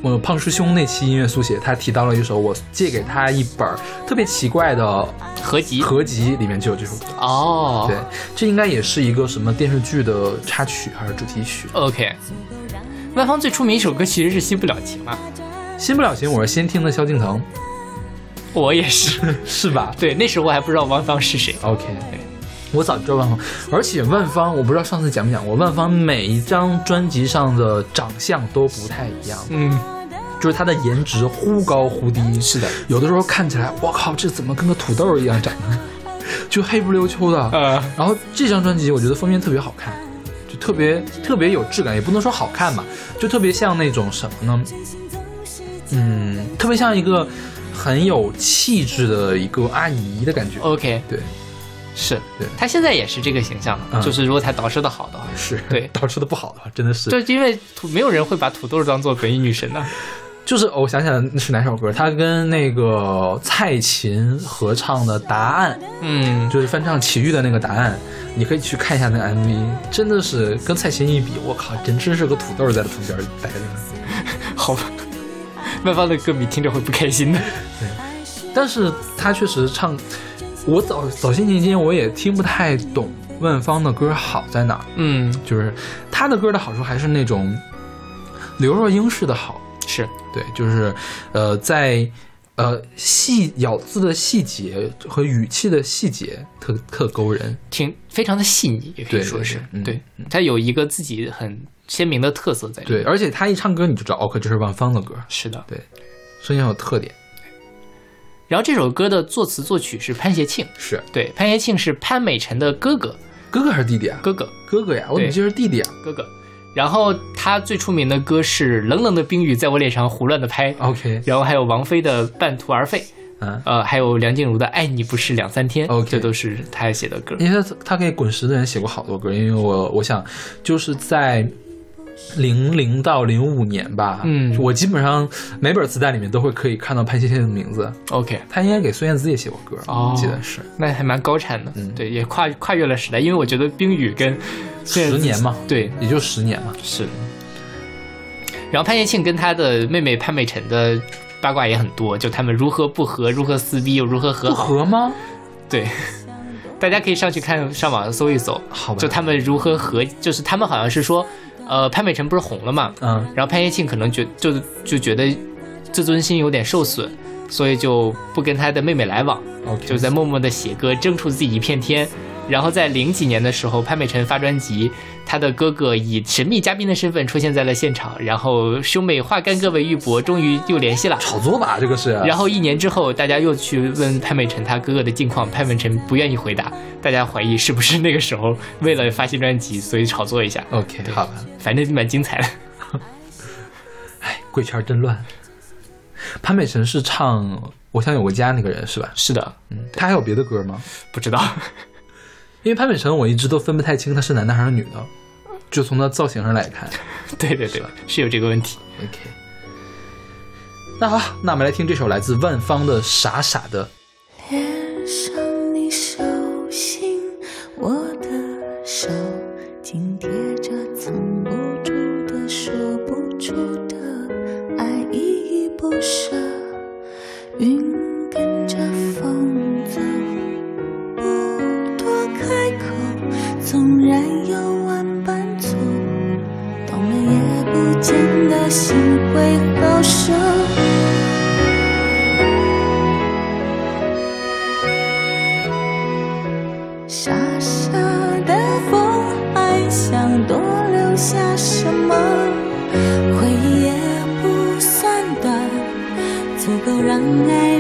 [0.04, 3.68] 我胖师兄那期音乐速写，他提到了一首我借给他一本
[4.08, 5.08] 特别奇怪的
[5.44, 5.82] 合集。
[5.84, 7.06] 合集，里面就有这首歌。
[7.20, 7.96] 哦，对，
[8.36, 12.12] 这应该也是一个什么电视剧的插曲还是主题曲？，OK。
[13.14, 15.16] 万芳最出名一首歌其实是《新不了情》嘛，
[15.78, 17.40] 新不了情，我是先听的萧敬腾，
[18.54, 19.20] 我也是。
[19.46, 21.56] 是吧对，那时候我还不知道万芳是谁。
[21.62, 21.84] ？OK，
[22.72, 23.40] 我早就知道万芳，
[23.72, 29.78] 而且万芳，我不知道上次讲没讲过，万芳每一张专辑上的长相都不太一样，嗯，
[30.40, 32.22] 就是她的颜值忽高忽低。
[32.40, 35.78] 是的，有的时候看起来，我靠，这怎么跟个土豆一样长得，
[36.50, 37.50] 就黑不溜秋的。
[37.52, 39.94] 呃，然后这张专辑我觉得封面特别好看，
[40.48, 42.84] 就特别特别有质感，也不能说好看吧，
[43.20, 44.64] 就特别像那种什么呢？
[45.92, 47.28] 嗯，特别像一个
[47.74, 50.58] 很有气质的一个阿姨的感觉。
[50.62, 51.20] OK，对，
[51.96, 57.10] 是对他现在也是这个形象，嗯就是如果他捯饬的好的话，是对 导师的不好的话，真的是。
[57.10, 59.84] 就因为土没有人会把土豆当做文艺女神的。
[60.44, 67.92] 就是哦我想起来是哪首歌，他跟那个蔡琴合唱的《答案》，嗯，就是翻唱齐豫的那个《答案》，
[68.36, 73.66] 你可以去看一下那个 MV，真的是跟蔡琴一比，我靠，真真是个土豆在他旁边待着呢。
[74.58, 74.82] 好吧，
[75.86, 77.40] 万芳的歌迷听着会不开心的。
[78.54, 79.96] 但是他确实唱，
[80.66, 85.74] 我早早些年间我也听不太懂万芳的歌好在哪儿，嗯，就是
[86.12, 87.58] 他的歌的好处还是那种
[88.60, 90.08] 刘若英式的好，是。
[90.34, 90.94] 对，就是
[91.32, 92.10] 呃在
[92.56, 99.84] 呃细咬字的细节和语气的细节特特勾人，挺非常的细腻，也可以说是对嗯。
[99.84, 105.62] 对，他有一个自己很鲜明的特色在里对，而且他一唱歌你就知道，哦，可这是万芳的歌，是的。
[105.68, 105.82] 对，
[106.42, 107.12] 声音很有特点，
[108.52, 113.16] 然后这首歌的作词作曲是潘协庆，是对，潘协庆是潘美辰的哥哥，
[113.50, 114.20] 哥哥还是弟弟啊？
[114.22, 116.28] 哥哥，哥哥呀，我怎么记得是弟弟啊哥哥。
[116.76, 123.00] 然后他最出名的歌是《冷冷的冰雨在我脸上胡乱的拍》，？OK，然后还有王菲的《半途而废》，
[123.40, 127.38] 嗯，呃，还有梁静茹的《爱你不是两三天》OK 这都是他写的歌。
[127.40, 130.22] 因为他他给滚石的人写过好多歌，因为我我想
[130.62, 131.48] 就是在
[132.38, 134.56] 零零到零五年吧，嗯。
[134.60, 135.28] 我基本上
[135.60, 140.14] 每本磁带里面都会可以看到潘先生的名字，OK，他应该给孙燕姿也写过歌，哦。
[140.14, 140.60] 我记得是。
[140.78, 141.92] 那还蛮高产的，嗯。
[141.96, 144.38] 对，也跨跨越了时代，因为我觉得冰雨跟
[144.86, 145.92] 十年嘛，对。
[146.00, 147.06] 也就十年嘛，是。
[148.72, 150.98] 然后潘协庆跟他的妹妹潘美辰的
[151.42, 154.66] 八卦也很多，就他们如何不和，如何撕逼，又如何和不好。
[154.66, 155.12] 合吗？
[155.68, 155.88] 对，
[156.80, 159.00] 大家可以上去看，上网搜一搜，好吧。
[159.00, 161.26] 就他们如何和，就是他们好像是说，
[161.72, 165.34] 呃，潘美辰不是红了嘛，嗯，然后潘越庆可能觉就就觉得
[165.90, 167.10] 自尊心有点受损，
[167.50, 169.42] 所以就不跟他的妹妹来往
[169.86, 172.06] 就在默默的写歌，争出自己一片天。
[172.50, 174.92] 然后在零几年的时候，潘美辰发专辑，
[175.32, 181.18] 他的哥哥以神秘嘉宾的身份出现在了现场，然后兄妹化干戈为玉帛，终于又联系了。
[181.22, 182.12] 炒作吧，这个是。
[182.12, 186.70] 然后一年之后，大家又去问潘美辰他哥哥的近况，潘美辰不愿意回答，
[187.02, 190.62] 大家怀疑是不是那个时候为了发新专辑，所以炒作一下。
[190.70, 191.34] OK，好吧。
[191.58, 193.00] 反正蛮精彩的。
[194.20, 195.24] 哎，贵圈真乱。
[196.42, 197.50] 潘美辰是唱
[197.94, 199.10] 《我想有个家》那个人是吧？
[199.16, 200.82] 是的，嗯，他还有别的歌吗？
[201.14, 201.42] 不知道。
[202.64, 205.04] 因为潘美辰我一直都分不太清他是男的还是女的，
[205.72, 206.90] 就从它造型上来看。
[207.40, 208.78] 对对对，是有这个问题。
[209.00, 209.18] OK，
[211.00, 213.86] 那好，那我们来听这首来自万芳的《傻傻的》。
[214.52, 216.22] 恋上你手
[216.70, 217.22] 心，
[217.78, 217.90] 我
[218.22, 218.28] 的
[218.86, 219.10] 手
[219.82, 220.30] 紧贴
[238.72, 238.96] 心
[239.34, 240.32] 会好受。
[247.06, 247.92] 傻傻
[248.48, 248.56] 的
[248.90, 248.96] 风
[249.54, 252.16] 还想多留下什么？
[253.38, 253.92] 回忆也
[254.42, 255.54] 不算短，
[256.58, 257.71] 足够让爱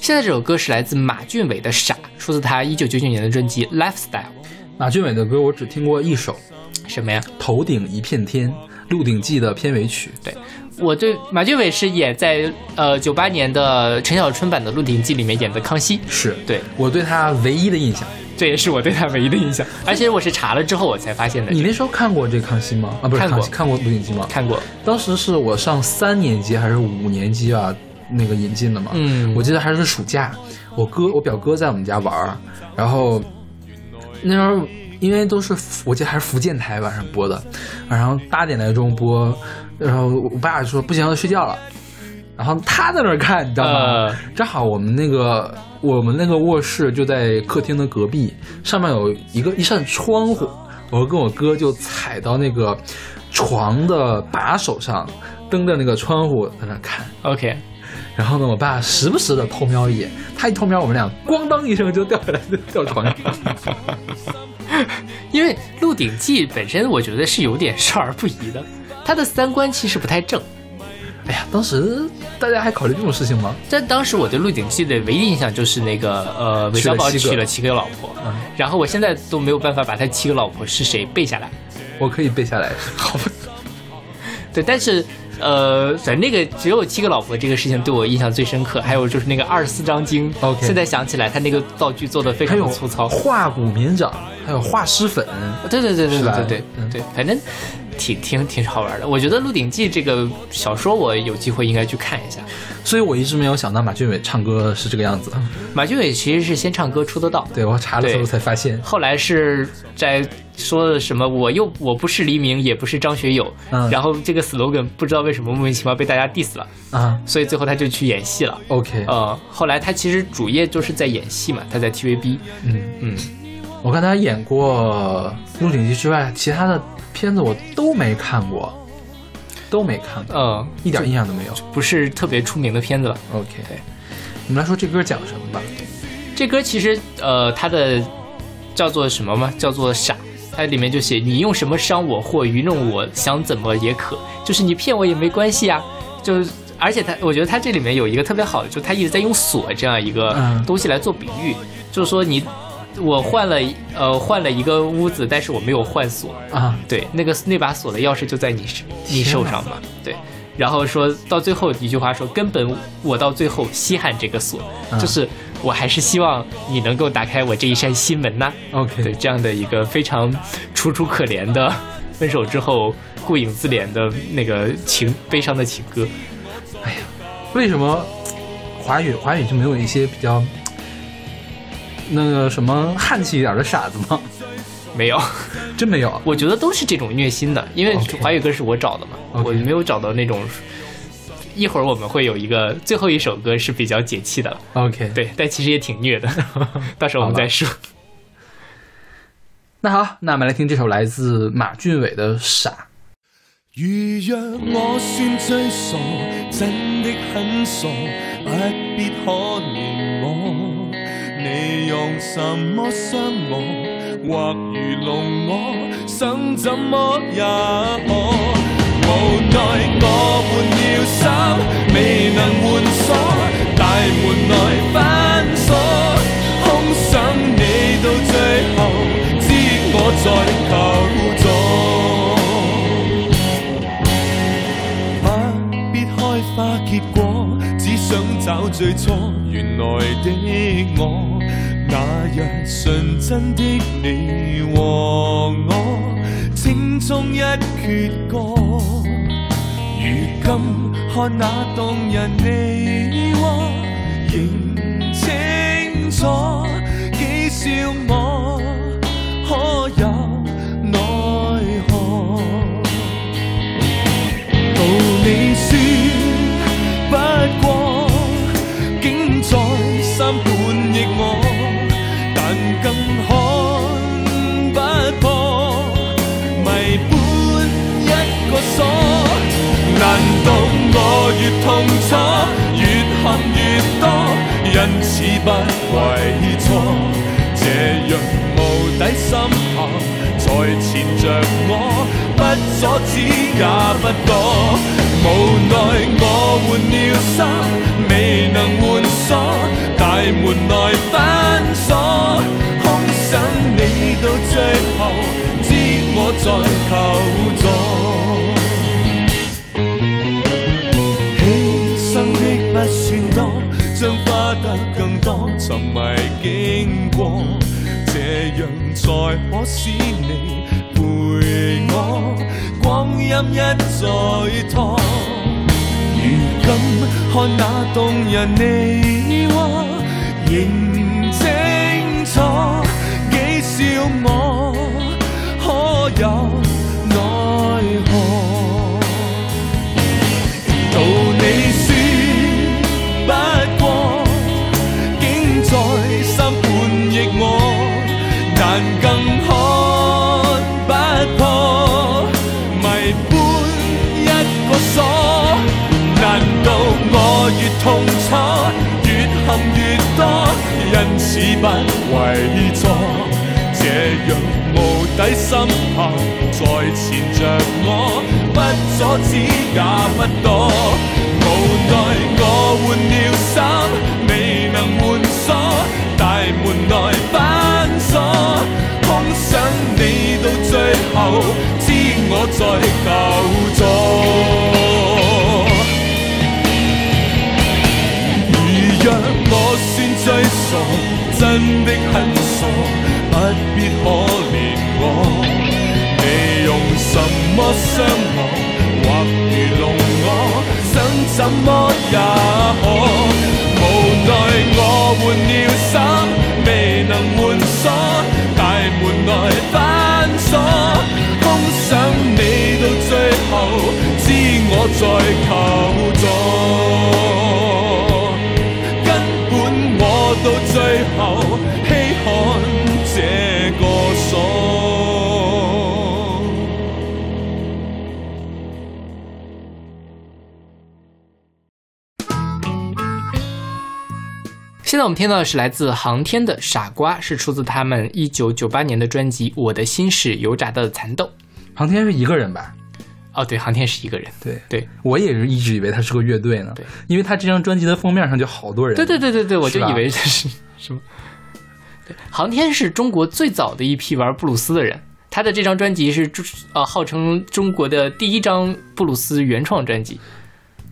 [0.00, 4.22] 现在这首歌是来自马俊伟的《傻》，出自他一九九九年的专辑《Lifestyle》。
[4.78, 6.32] 马俊伟的歌我只听过一首，
[6.88, 7.20] 《什么呀？
[7.38, 8.48] 头顶一片天》，
[8.88, 10.10] 鹿鼎记》的片尾曲。
[10.24, 10.34] 对
[10.78, 18.08] 我对马俊伟是演在呃九八年的陈小春版的《鹿鼎记》里面演的康熙，是对，我对他唯一的印象。
[18.42, 21.52] 这也是我对他唯一的印象， 而且我是查了之后我才发现的。
[21.52, 22.98] 你那时候看过这康熙吗？
[23.00, 24.26] 啊，不是看过康熙，看过《鹿鼎记》吗？
[24.28, 24.60] 看过？
[24.84, 27.72] 当时是我上三年级还是五年级啊？
[28.10, 30.32] 那个引进的嘛，嗯我记得还是暑假，
[30.74, 32.36] 我哥我表哥在我们家玩儿，
[32.74, 33.22] 然后
[34.22, 34.66] 那时候
[34.98, 37.40] 因为都是我记得还是福建台晚上播的，
[37.90, 39.32] 晚上八点来钟播，
[39.78, 41.56] 然后我爸说不行要睡觉了，
[42.42, 43.78] 然后他在那儿看，你知道吗？
[43.78, 50.48] 呃正好我们那个我们那个卧室就在客厅的隔壁，上面有一个一扇窗户，
[50.90, 52.76] 我跟我哥就踩到那个
[53.30, 55.08] 床的把手上，
[55.48, 57.06] 蹬着那个窗户在那看。
[57.22, 57.56] OK，
[58.16, 63.14] 然后呢，我爸时不时的偷瞄一眼，他一偷瞄，我们俩咣当一声就掉下来，就掉床上。
[65.30, 68.60] 因为《鹿鼎记》本身我觉得是有点少儿不宜的，
[69.04, 70.42] 他的三观其实不太正。
[71.26, 72.02] 哎呀，当时
[72.38, 73.54] 大家还考虑这种事情吗？
[73.70, 81.48] 但当时我对《鹿鼎记》的唯一印象就是那个呃，韦小宝娶了七个老婆，嗯然后我现在都没有办法把他七个老婆是谁背下来。
[81.98, 82.70] 我可以背下来。
[82.96, 83.18] 好
[84.52, 85.04] 对，但是
[85.40, 88.82] 呃，反正那个只有七个老婆这个事情对我印象最深刻。
[88.82, 93.08] 还有就是那个二十四章经 OK 现在想起来他那个道具做的非常的粗糙。
[93.08, 94.12] 化骨绵掌，
[94.44, 95.24] 还有化尸粉，
[95.70, 97.38] 对对对对对对对，反正
[97.98, 99.06] 挺挺挺好玩的。
[99.06, 102.40] 我觉得《鹿鼎记》这个小说我有机会应该去看一下。
[102.84, 105.30] 所以我一直没有想到马俊伟唱歌是这个样子。
[105.72, 110.26] 马俊伟其实是先唱歌出的道，对我查了之后才发现，后来是在
[110.56, 118.58] 说的什么我又我不是黎明，也不是张学友，嗯然后这个 slogan 不知道为什么莫名其妙被大家 diss 了，啊所以最后他就去演戏了。
[118.68, 123.16] ，OK，呃，后来他其实主业就是在演戏嘛，他在 TVB，嗯，嗯，
[123.82, 125.32] 我看他演过
[125.64, 126.82] 《鹿鼎记》之外，其他的
[127.12, 128.72] 片子我都没看过，
[129.70, 131.52] 都没看过，嗯，一点印象都没有。
[131.72, 133.16] 不是特别出名的片子了。
[133.32, 133.48] OK，
[134.48, 135.60] 我们来说这歌讲什么吧？
[136.34, 138.02] 这歌其实呃，它的
[138.74, 139.52] 叫做什么吗？
[139.58, 140.16] 叫做傻。
[140.54, 145.82] 它里面就写你用什么伤我或愚弄我，想怎么也可，就是你骗我也没关系啊。
[146.22, 146.44] 就
[146.78, 151.56] 而且他，我觉得他这里面有一个特别好的，就他一直在用锁这样一个嗯东西来做比喻，
[151.90, 152.44] 就是说你
[153.00, 153.56] 我换了
[153.94, 158.66] 呃换了一个屋子，但是我没有换锁，啊，对，那个那把锁的钥匙就在你
[159.08, 159.72] 你手上嘛，
[160.04, 160.14] 对。
[160.56, 165.26] 然后说到最后一句话说，根本我到最后稀罕这个锁，嗯就是
[165.62, 170.34] 我还是希望你能够打开我这一扇心门呐、OK，对，这样的一个非常
[170.74, 171.72] 楚楚可怜的
[172.12, 176.06] 分手之后顾影自怜的那个情悲伤的情歌。
[176.82, 176.98] 哎呀。
[177.54, 178.02] 为什么
[178.82, 180.42] 华语华语就没有一些比较
[182.12, 184.20] 那个什么汉气一点的傻子吗？
[184.94, 185.18] 没有，
[185.76, 186.20] 真没有。
[186.24, 190.42] 我觉得都是这种虐心的，因为华语歌是我找的嘛我没有找到那种。
[191.54, 196.26] 一会儿我们会有一个最后一首歌是比较解气的了，OK，，对，但其实也挺虐的，
[196.98, 197.68] 到时候我们再说。
[199.82, 202.70] 那好，那我们来听这首来自马俊伟的《傻》。
[203.74, 203.86] 如
[204.26, 204.38] 若
[204.72, 205.98] 我算最傻，
[206.50, 207.86] 真的很傻，
[208.44, 208.50] 不
[208.96, 210.61] 必可怜我。
[211.92, 213.20] 用什麼傷
[213.50, 213.54] 我，
[214.26, 215.12] 或愚弄
[215.46, 215.52] 我，
[216.06, 217.42] 想怎麼也
[218.08, 218.10] 可。
[219.04, 219.08] 無
[219.52, 219.56] 奈
[220.00, 220.06] 我
[220.48, 221.20] 換了衫，
[221.92, 221.96] 未
[222.32, 222.64] 能換
[222.96, 223.12] 鎖，
[223.76, 223.80] 大
[224.22, 224.54] 門內
[224.94, 224.96] 反
[225.54, 225.68] 鎖，
[226.64, 227.60] 空想你
[228.00, 228.32] 到最
[228.74, 228.80] 後，
[229.38, 229.46] 知
[229.92, 230.26] 我在
[230.70, 230.72] 求
[231.42, 231.44] 助。
[235.20, 235.26] 不
[235.92, 236.16] 必開
[236.56, 237.20] 花結果，
[237.78, 238.08] 只想
[238.40, 239.04] 找最初
[239.50, 239.82] 原來
[240.24, 240.26] 的
[240.96, 241.02] 我。
[241.92, 241.98] 假
[242.34, 243.62] 若纯真的
[244.02, 246.18] 你和我，
[246.54, 248.38] 青葱一阙歌。
[250.00, 250.06] 如
[250.42, 250.50] 今
[251.14, 251.44] 看那
[251.76, 253.70] 动人你我，
[254.32, 256.64] 仍清楚，
[257.12, 258.58] 几笑我，
[259.46, 260.08] 可有
[281.42, 281.66] 越痛
[282.08, 282.14] 楚，
[282.76, 282.86] 越
[283.18, 283.22] 陷
[283.56, 283.58] 越
[283.98, 284.04] 多，
[284.64, 285.10] 因此
[285.42, 285.50] 不
[285.92, 285.98] 為
[286.60, 286.64] 錯？
[287.58, 287.62] 這
[288.06, 288.10] 樣
[288.54, 288.58] 無
[288.96, 289.26] 底深
[289.74, 289.74] 陷，
[290.38, 290.46] 才
[290.78, 290.90] 纏
[291.20, 291.24] 着
[291.66, 291.72] 我，
[292.36, 292.40] 不
[292.78, 292.80] 阻
[293.10, 293.12] 止
[293.58, 293.64] 也
[294.00, 294.30] 不躲。
[295.24, 295.26] 無
[295.68, 295.74] 奈
[296.20, 296.22] 我
[296.64, 296.94] 換了
[297.36, 297.40] 衫，
[298.08, 298.12] 未
[298.54, 298.82] 能換
[299.26, 299.30] 鎖，
[299.98, 300.72] 大門內
[301.10, 301.12] 反
[301.74, 301.90] 鎖，
[302.84, 302.84] 空
[303.18, 303.30] 想
[303.76, 303.80] 你
[304.22, 304.54] 到最
[304.96, 305.00] 後，
[305.64, 305.68] 知
[306.14, 306.46] 我在
[306.88, 306.90] 求
[307.60, 308.61] 助。
[314.62, 316.00] 得更多沉迷
[316.42, 317.42] 经过，
[318.06, 319.06] 这样才
[319.50, 321.00] 可使你陪
[321.90, 322.34] 我，
[322.82, 325.00] 光阴一再拖。
[326.14, 326.22] 如
[326.62, 326.66] 今
[327.32, 327.60] 看那
[327.94, 328.00] 动
[328.30, 329.84] 人你话，
[330.46, 330.52] 仍
[331.32, 331.40] 清
[332.24, 332.40] 楚，
[361.32, 361.72] 只不為
[362.74, 362.84] 錯？
[363.72, 363.82] 這
[364.28, 364.30] 樣
[364.74, 364.76] 無
[365.16, 365.48] 底深
[365.96, 365.98] 潭
[366.52, 366.60] 在
[366.92, 367.40] 纏着
[367.86, 367.88] 我，
[368.52, 368.56] 不
[368.98, 369.32] 阻止
[369.72, 369.80] 也
[370.14, 370.46] 不躲。
[371.40, 371.42] 無
[371.88, 371.90] 奈
[372.38, 372.44] 我
[372.84, 373.14] 換了
[373.48, 373.56] 心，
[374.28, 374.30] 未
[374.74, 375.48] 能換鎖，
[376.18, 376.22] 大
[376.62, 376.92] 門內
[377.32, 377.34] 反
[377.98, 378.12] 鎖，
[379.06, 379.48] 空想
[379.96, 380.00] 你
[380.42, 380.70] 到最
[381.14, 381.16] 後
[381.80, 381.84] 知
[382.28, 382.60] 我在
[383.02, 383.08] 求
[383.78, 383.80] 助。
[388.52, 388.54] 如
[389.02, 389.06] 若
[389.50, 390.70] 我算最傻，
[391.52, 392.64] 真的很傻，
[393.30, 393.34] 不
[393.76, 394.04] 必可
[394.52, 394.56] 憐
[394.96, 395.04] 我。
[396.16, 396.24] 你
[396.64, 397.12] 用什
[397.54, 397.94] 麼傷
[398.36, 398.40] 我，
[399.04, 399.06] 或
[399.50, 399.84] 愚弄
[400.24, 400.26] 我，
[400.94, 400.94] 想
[401.36, 401.68] 怎麼
[402.10, 402.16] 也
[402.80, 402.84] 可。
[403.76, 403.84] 無
[404.24, 404.30] 奈
[404.78, 404.80] 我
[405.20, 405.52] 換了
[405.90, 405.94] 心，
[406.64, 406.68] 未
[407.06, 407.84] 能換鎖，
[408.56, 408.60] 大
[409.02, 409.30] 門內
[409.70, 409.76] 反
[410.38, 410.50] 鎖，
[411.42, 411.44] 空
[411.86, 411.90] 想
[412.32, 412.40] 你
[412.80, 413.12] 到最
[413.50, 413.52] 後
[414.24, 414.24] 知
[414.70, 415.00] 我在
[415.44, 415.50] 求
[416.18, 416.24] 助。
[420.44, 421.90] 到最後稀
[422.24, 422.26] 罕
[423.14, 423.16] 這
[423.78, 423.82] 個
[424.14, 424.30] 鎖。
[434.82, 441.24] 现在我们听到的是来自航天的《傻瓜》，是出自他们一九九八年的专辑《我的心是油炸的蚕豆》。
[441.72, 442.74] 航天是一个人吧？
[443.34, 444.30] 哦，对，航天是一个人。
[444.42, 446.72] 对对我也是一直以为他是个乐队呢。
[446.74, 448.96] 对，因为他这张专辑的封面上就好多人。
[448.96, 451.00] 对对对对对，我就以为这是什么？
[452.06, 460.20] 对，航天是中国最早的一批玩布鲁斯的人，他的这张专辑是中呃号称中国的第一张布鲁斯原创专辑。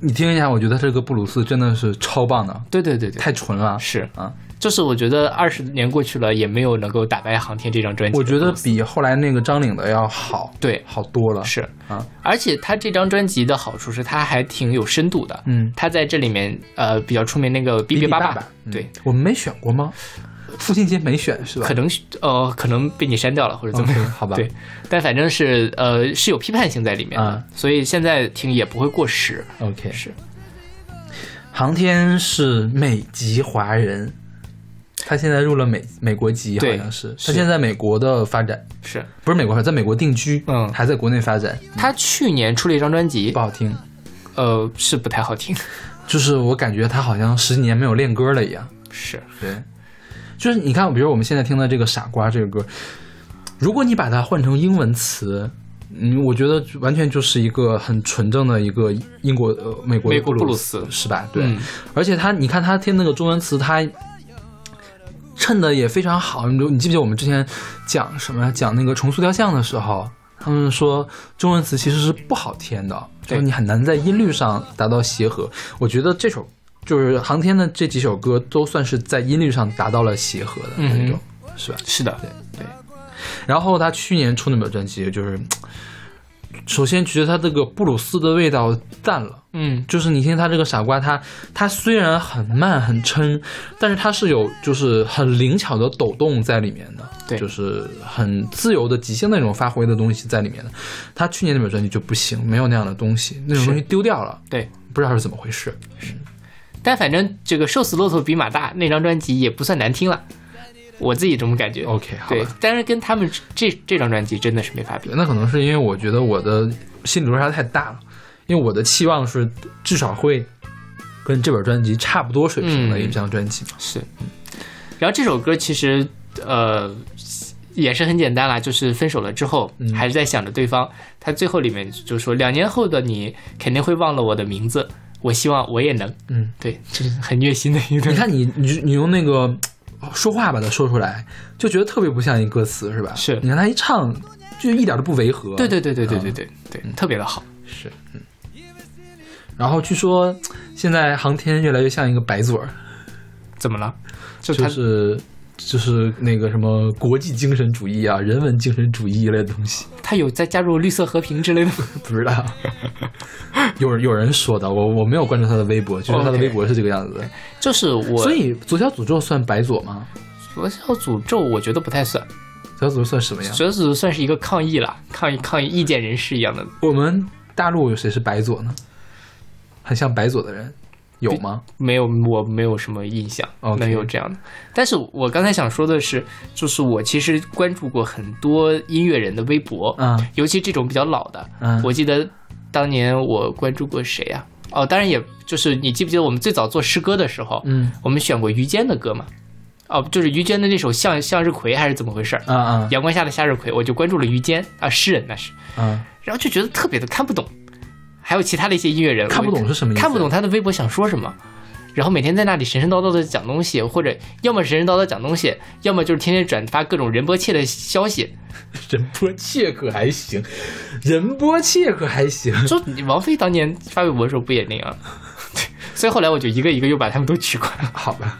[0.02, 3.78] 你听一下，我觉得这个布鲁斯真的是超棒的，对对对对，太纯了。
[3.78, 8.22] 是啊，就是我觉得二十年过去了，也没有能够打败航天这张专辑我。
[8.22, 10.80] 觉得比后来那个张岭的要好，对。
[10.86, 11.42] 好多了。
[11.42, 11.68] 是。
[11.88, 15.42] 啊，而且他这张专辑的好处是，他还挺有深度的。
[15.46, 18.72] 嗯，他在这里面呃比较出名那个哔哔叭爸叭，嗯。
[18.72, 19.90] 对，我们没选过吗？
[20.58, 21.66] 父亲节没选是吧？
[21.66, 21.88] 可能
[22.20, 24.36] 呃可能被你删掉了或者怎么样，好吧。
[24.36, 24.50] 对，
[24.90, 29.42] 但反正是呃是有批判性在里面的，啊所以现在听也不会过时。
[29.60, 30.12] OK，是。
[31.52, 34.12] 航天是美籍华人，
[35.06, 37.14] 他现在入了美美国籍，好像是。
[37.24, 40.72] 他现在在美国的发展，是，不是美国，在美国定居，嗯。
[40.72, 43.30] 还在国内发展，他去年出了一张专辑。
[43.32, 43.74] 不，好听。
[44.36, 45.54] 呃是不太好听，
[46.06, 48.66] 就是我感觉他好像十几年没有练歌了一样。
[48.90, 49.20] 是。
[49.40, 49.62] 对，
[50.38, 52.64] 就是你看，比如我们现在听的这个《傻瓜》这个歌，
[53.58, 55.50] 如果你把它换成英文词，
[55.92, 60.86] 嗯，我觉得完全就是一个很纯正的一个英国呃美国美国布鲁斯斯。
[60.90, 61.28] 是吧？
[61.32, 61.58] 对，嗯。
[61.92, 63.86] 而且他你看他听那个中文词，他
[65.40, 66.46] 衬的也非常好。
[66.46, 67.44] 你就你记不记得我们之前
[67.88, 70.08] 讲什么讲那个重塑雕像的时候？
[70.42, 75.50] 他们说中文词其实是不好填的，就你很难在音律上达到协和。
[75.78, 76.48] 我觉得这首
[76.86, 81.20] 就是航天的这几首歌都算是在音律上达到了协和的那种，
[81.56, 81.78] 是吧？
[81.84, 82.66] 是的，对对
[83.46, 85.38] 然后他去年出那本专辑，就是
[86.66, 89.36] 首先觉得他这个布鲁斯的味道淡了。
[89.52, 91.20] 嗯就是你听他这个傻瓜，他
[91.52, 93.40] 他虽然很慢很撑，
[93.80, 100.70] 但是他是有就是很灵巧的抖动在里面的，对就是很自由的即兴的那种发挥的东西在里面的。
[101.14, 104.68] 他去年那本专辑就不行，没有那样的东西，那种东西丢掉了，对。
[104.92, 105.72] 不知道是怎么回事。
[106.00, 106.14] 是
[106.82, 110.20] 但反正这个瘦死骆驼比马大那张专辑也不算难听了，
[111.00, 111.82] 我自己这么感觉。
[111.84, 115.10] OK，好对，但是跟他们这这张专辑真的是没法比。
[115.14, 116.70] 那可能是因为我觉得我的
[117.04, 117.98] 心理落差太大了，
[118.46, 119.50] 因为我的期望是
[119.82, 120.44] 至少会
[121.24, 123.70] 跟这本专辑差不多水平的嗯一张专辑嘛。
[123.78, 124.00] 是，
[124.98, 126.06] 然后这首歌其实
[126.44, 126.94] 呃
[127.74, 130.88] 也是很简单啦，就是分手了之后、嗯还是在想着对方，
[131.18, 134.88] 他最后里面就说两年后的你肯定会忘了我的名字，
[135.22, 136.12] 我希望我也能。
[136.28, 138.10] 嗯，对，这是很虐心的一个。
[138.10, 139.56] 你看你你你用那个
[140.14, 141.24] 说话把它说出来，
[141.58, 143.14] 就觉得特别不像一歌词，是吧？
[143.14, 144.14] 是你看他一唱，
[144.58, 145.56] 就一点都不违和。
[145.56, 147.42] 对对对对对对嗯对对，特别的好。
[147.66, 148.20] 是，嗯。
[149.56, 150.34] 然后据说
[150.74, 152.68] 现在航天越来越像一个白嘴儿，
[153.58, 153.94] 怎么了？
[154.40, 155.20] 就是
[155.66, 161.74] 就是那个什么国际精神主义啊、人文精神主义一类的东西，他有在加入绿色和平之类的吗？
[162.02, 162.44] 不知道。
[163.78, 167.30] 有有人说的，我我没有关注他的微博，就是他的微博是这个样子的。
[167.60, 170.06] 就是我，所以左小诅咒算白左吗？
[170.54, 172.26] 左小诅咒我觉得不太算，
[172.76, 173.50] 左小诅咒算什么呀？
[173.52, 176.66] 左小诅咒算是一个抗议了，抗议抗议意见人士一样的。
[176.82, 178.74] 我们大陆有谁是白左呢？
[179.82, 180.72] 很像白左的人
[181.20, 181.62] 有吗？
[181.76, 183.48] 没有，我没有什么印象
[183.78, 184.38] 能有这样的。
[184.74, 191.48] 但是我刚才想说的是，就是我其实关注过很多音乐人的微博，嗯尤其这种比较老的。
[191.60, 192.28] 嗯我记得
[192.72, 199.24] 当年我关注过谁呀、哦，当然也就是你记不记得我们最早做诗歌的时候，嗯我们选过于坚的歌嘛？
[199.88, 202.42] 哦，就是于坚的那首向向日葵还是怎么回事儿？
[202.46, 206.00] 啊啊阳光下的向日葵，我就关注了于坚啊，诗人那是，嗯！
[206.22, 207.44] 然后就觉得特别的看不懂。
[208.30, 211.34] 还有其他的一些音乐人，看不懂是什么意思看不懂他的微博想说什么，
[211.94, 218.36] 然后每天在那里神神叨叨的讲东西，或者要么神神叨叨讲东西，要么就是天天转发各种仁波切的消息。
[218.88, 220.40] 仁波切可还行，
[221.02, 222.54] 仁波切可还行。
[222.66, 224.96] 就你王菲当年发微博的时候不也那样？
[225.96, 228.38] 所以后来我就一个一个又把他们都取关了，好吧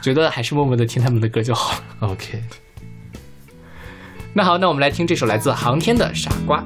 [0.00, 2.08] 觉得还是默默的听他们的歌就好了。
[2.08, 2.42] ，OK。
[4.32, 6.64] 那好，那我们来听这首来自航天的《傻瓜》。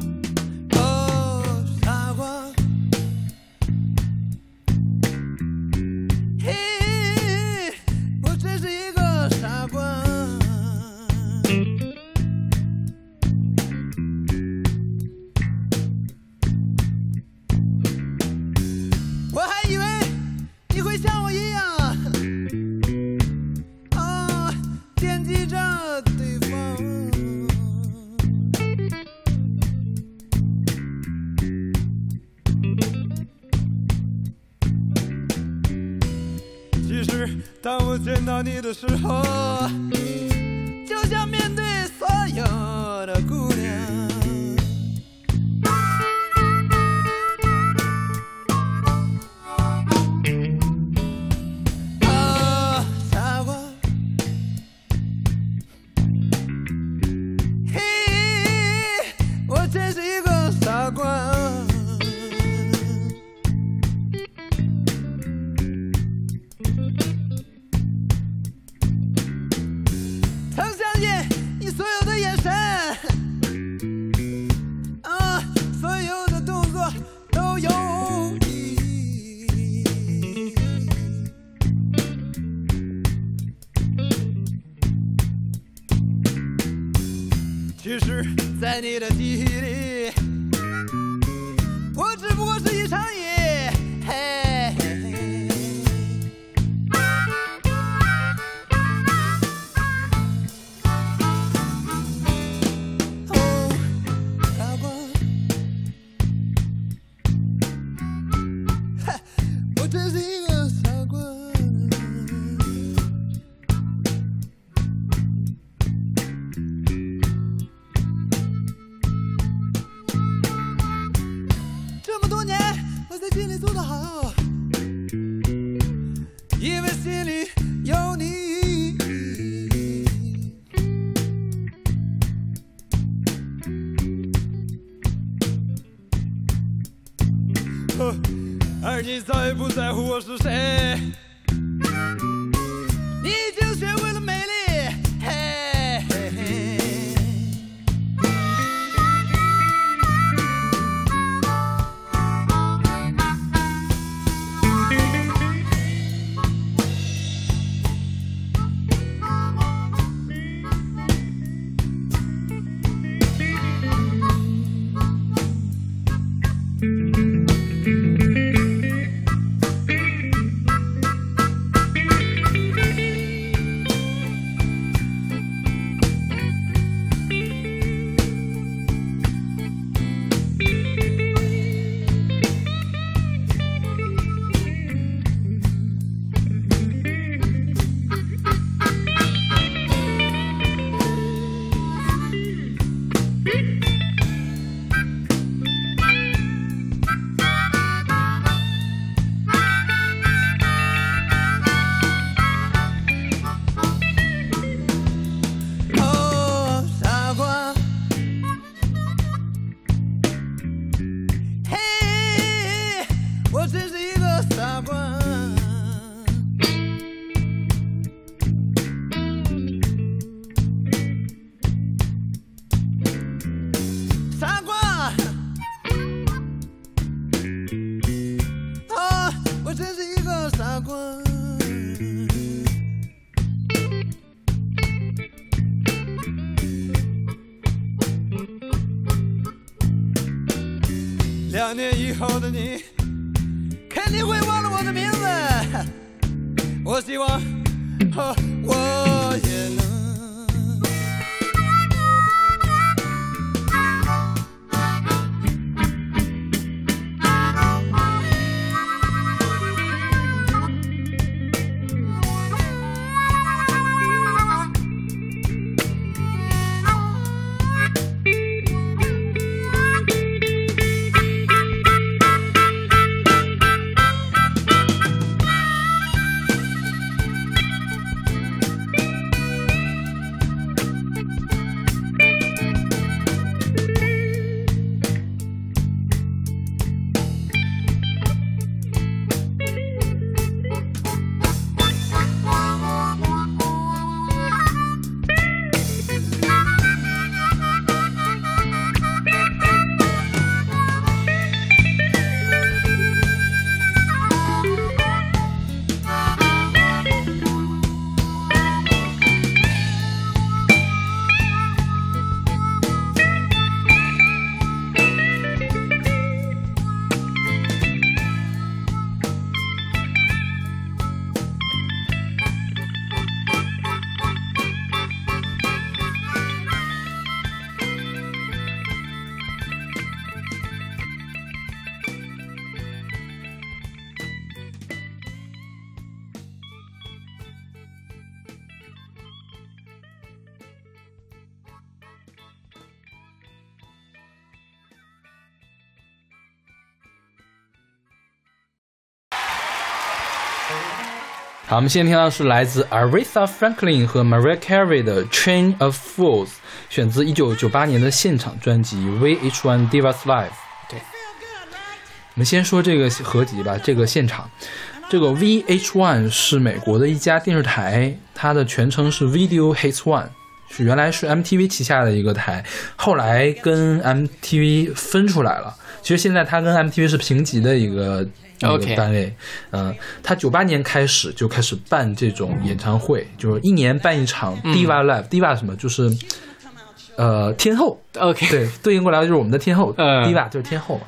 [351.68, 356.46] 好，我们现在听到的是来自 Aretha Franklin 和 Mariah Carey 的《Train of Fools》，
[356.88, 360.46] 选自1998年的现场专辑《VH1 Divas Live》。
[360.88, 360.98] 对，
[362.32, 364.50] 我们先说这个合集吧，这个现场。
[365.10, 370.28] 这个 VH1 是美国的一家电视台，它的全称是 Video Hits One，
[370.70, 372.64] 是原来是 MTV 旗下的一个台，
[372.96, 375.74] 后来跟 MTV 分出来了。
[376.02, 378.22] 其实现在它跟 MTV 是平级的一个
[378.58, 379.34] 一个 OK 单位。
[379.72, 386.10] 嗯、它九八年开始就开始办这种演唱会，就是一年办一场嗯 Diva Live、Diva 什么就是
[387.16, 391.02] 呃天后，OK，对，对应过来就是我们的天后，呃 diva 就是天后嘛。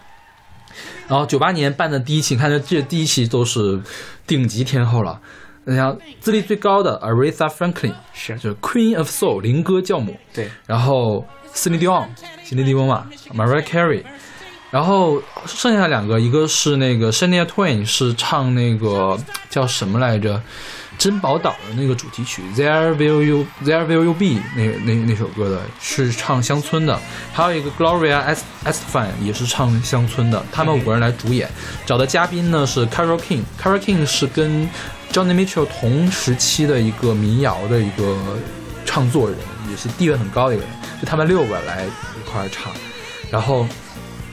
[1.08, 3.80] 然后九八年办的第一期，看这这第一期都是
[4.26, 5.20] 顶级天后了。
[5.70, 12.08] 你像资历最高的 Aretha Franklin 是就是 Queen of Soul 灵歌教母，对，然后 Celine Dion
[12.42, 14.02] 席琳迪翁嘛，Mariah Carey，
[14.72, 19.16] 然后剩下两个，一个是那个 Shania Twain 是唱那个
[19.48, 20.42] 叫什么来着，
[21.01, 27.01] 珍宝岛的那个主题曲 There Will You There Will You Be 那那那首歌的，是唱乡村的，
[27.32, 31.48] 还有一个 Gloria Es Estefan 也是唱乡村的，他们五个人来主演，
[31.86, 33.40] 找的嘉宾呢是 Carol King。
[33.59, 34.68] Carol King 是跟
[35.11, 38.18] Johnny Mitchell 同时期的一个民谣的一个
[38.84, 39.38] 唱作人，
[39.70, 42.70] 也是地位很高的一个人，就他们六个来一块儿唱，
[43.30, 43.66] 然后。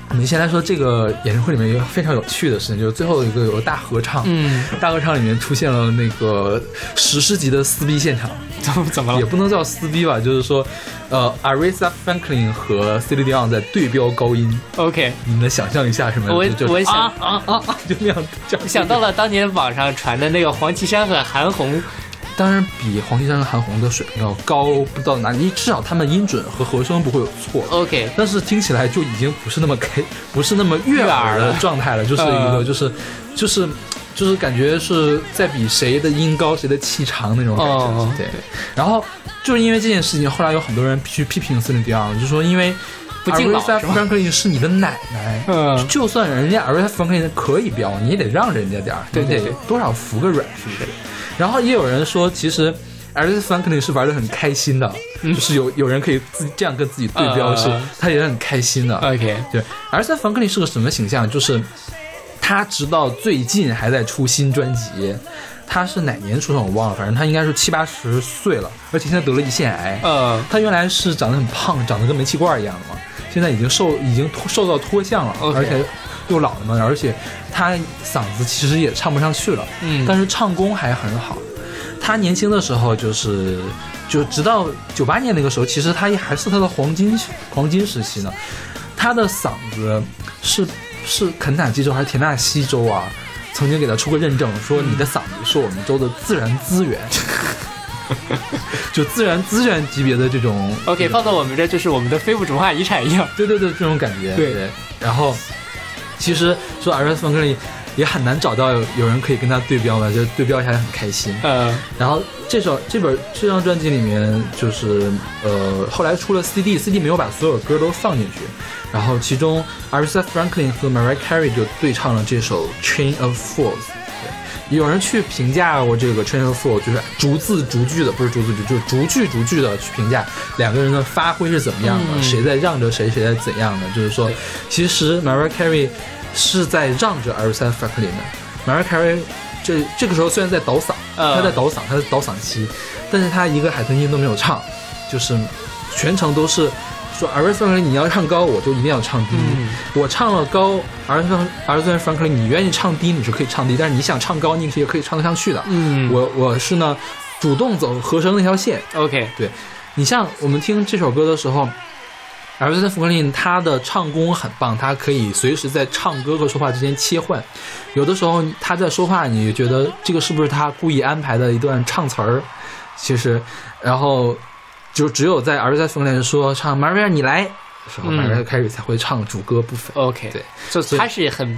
[0.10, 6.62] 我们先来说这个演唱会里面一个非常有趣的事情，就是最后一个有个大合唱，嗯，大合唱里面出现了那个
[6.96, 8.30] 史诗级的撕逼现场，
[8.62, 9.20] 怎么怎么了？
[9.20, 10.66] 也不能叫撕逼吧，就是说，
[11.10, 16.34] 呃，Aretha Franklin 和 Celine Dion 在对标高音，OK，你们能想象一下什么？
[16.34, 18.18] 我我想啊啊啊啊，就那样
[18.66, 21.82] 想到了当年网上传的那个黄绮珊和韩红，
[22.38, 27.66] 当然比黄绮珊和韩红的水平要高不到哪里，至少他们音准和和声不会有错。
[27.72, 32.92] OK，但是听起来就已经不是那么开，不是那么悦耳的状态了，就是一个嗯就是
[33.36, 33.68] 就是
[34.14, 37.74] 就是感觉是在比谁的音高谁的气长那种感觉。
[37.74, 38.28] 哦对，
[38.76, 39.04] 然后
[39.44, 42.72] 就是因为这件事情，后来有很多人去批评 Celine Dion，就说因为
[43.24, 50.88] 不敬老 Aretha 是吗 Franklin 是你的奶奶，嗯就算人家 Aretha Franklin 可以飙，你也得让人家点儿，你得对对对多少服个软，是不是？
[51.38, 52.74] 然后也有人说，其实
[53.14, 54.92] Aretha Franklin 是玩的很开心的，
[55.24, 58.96] 就是有有人可以自己这样跟自己对标，是他也很开心的。
[58.98, 59.62] OK，对
[59.92, 61.30] ，Aretha Franklin 是个什么形象？
[61.30, 61.62] 就是
[62.42, 65.16] 他直到最近还在出新专辑。
[65.70, 70.00] 他是哪年出生我忘了，反正他应该是七八十岁了，而且现在得了胰腺癌。
[70.02, 72.98] 嗯他原来是长得很胖，长得跟煤气罐一样的嘛，
[73.34, 75.86] 现在已经瘦，已经脱瘦到脱相了 OK 而且
[76.30, 77.16] 又老了嘛，而且
[77.52, 77.72] 他
[78.06, 81.38] 嗓子其实也唱不上去了，嗯但是唱功还很好。
[82.00, 83.60] 他年轻的时候就是，
[84.08, 87.20] 就直到九八年那个时候，其实他也还是他的黄金
[87.50, 88.32] 黄金时期呢。
[88.96, 90.02] 他的嗓子
[90.42, 90.68] 是
[91.06, 93.04] 是肯塔基州还是田纳西州啊？
[93.54, 97.00] 曾经给他出过认证，说你的嗓子是我们州的自然资源，
[98.94, 103.28] 就自然资源级别的这种 OK，放到我们这就是我们的非物质文化遗产一样。
[103.36, 104.36] 对对对，这种感觉。
[104.36, 104.70] 对
[105.00, 105.36] 然后
[106.20, 107.56] 其实说 Aretha Franklin
[107.96, 111.36] 也很难找到有有人可以跟他对标吧，就对标一下很开心。
[111.44, 115.12] 呃，然后这首这本这张专辑里面，就是
[115.44, 118.42] 呃后来出了 CD，CD 没有把所有歌都放进去，
[118.92, 123.97] 然后其中 Aretha Franklin 和 Mariah Carey 就对唱了这首 Chain of Fools。
[124.70, 130.26] 对，有人去评价过这个 Chain of Fools，就是逐字逐句的，不是逐字逐句，就是逐句逐句的去评价
[130.58, 133.88] 两个人的发挥是怎么样的，嗯谁在让着谁，谁在怎样的。
[133.96, 134.30] 就是说，
[134.70, 135.90] 其实 Mariah Carey
[136.34, 138.22] 是在让着 Aretha Franklin 的。
[138.68, 139.20] Mariah Carey
[139.64, 142.68] 这这个时候虽然在倒嗓，呃他在倒嗓，他在倒嗓期，
[143.12, 144.62] 但是他一个海豚音都没有唱，
[145.12, 145.38] 就是
[145.96, 146.70] 全程都是
[147.18, 149.32] 说 Aretha Franklin 你要唱高，我就一定要唱低。
[149.36, 155.64] 嗯我唱了高，Aretha Aretha Franklin 你愿意唱低你是可以唱低，但是你想唱高你也可以唱得上去的。
[155.66, 156.96] 嗯，我我是呢
[157.40, 159.50] 主动走和声那条线，OK，对
[159.96, 161.68] 你像我们听这首歌的时候，
[162.60, 167.44] 阿瑞斯弗克林他的唱功很棒，他可以随时在唱歌和说话之间切换。
[167.96, 172.44] 有的时候他在说话，你觉得这个是不是他故意安排的一段唱词儿？
[172.96, 173.42] 其实，
[173.82, 174.36] 然后
[174.98, 177.44] 就只有在阿瑞斯弗克林说唱 Maria 你来。
[177.44, 179.92] 的时候嗯，Maria 开始才会唱主歌部分。
[179.96, 180.44] OK，对，
[180.98, 181.56] 他是很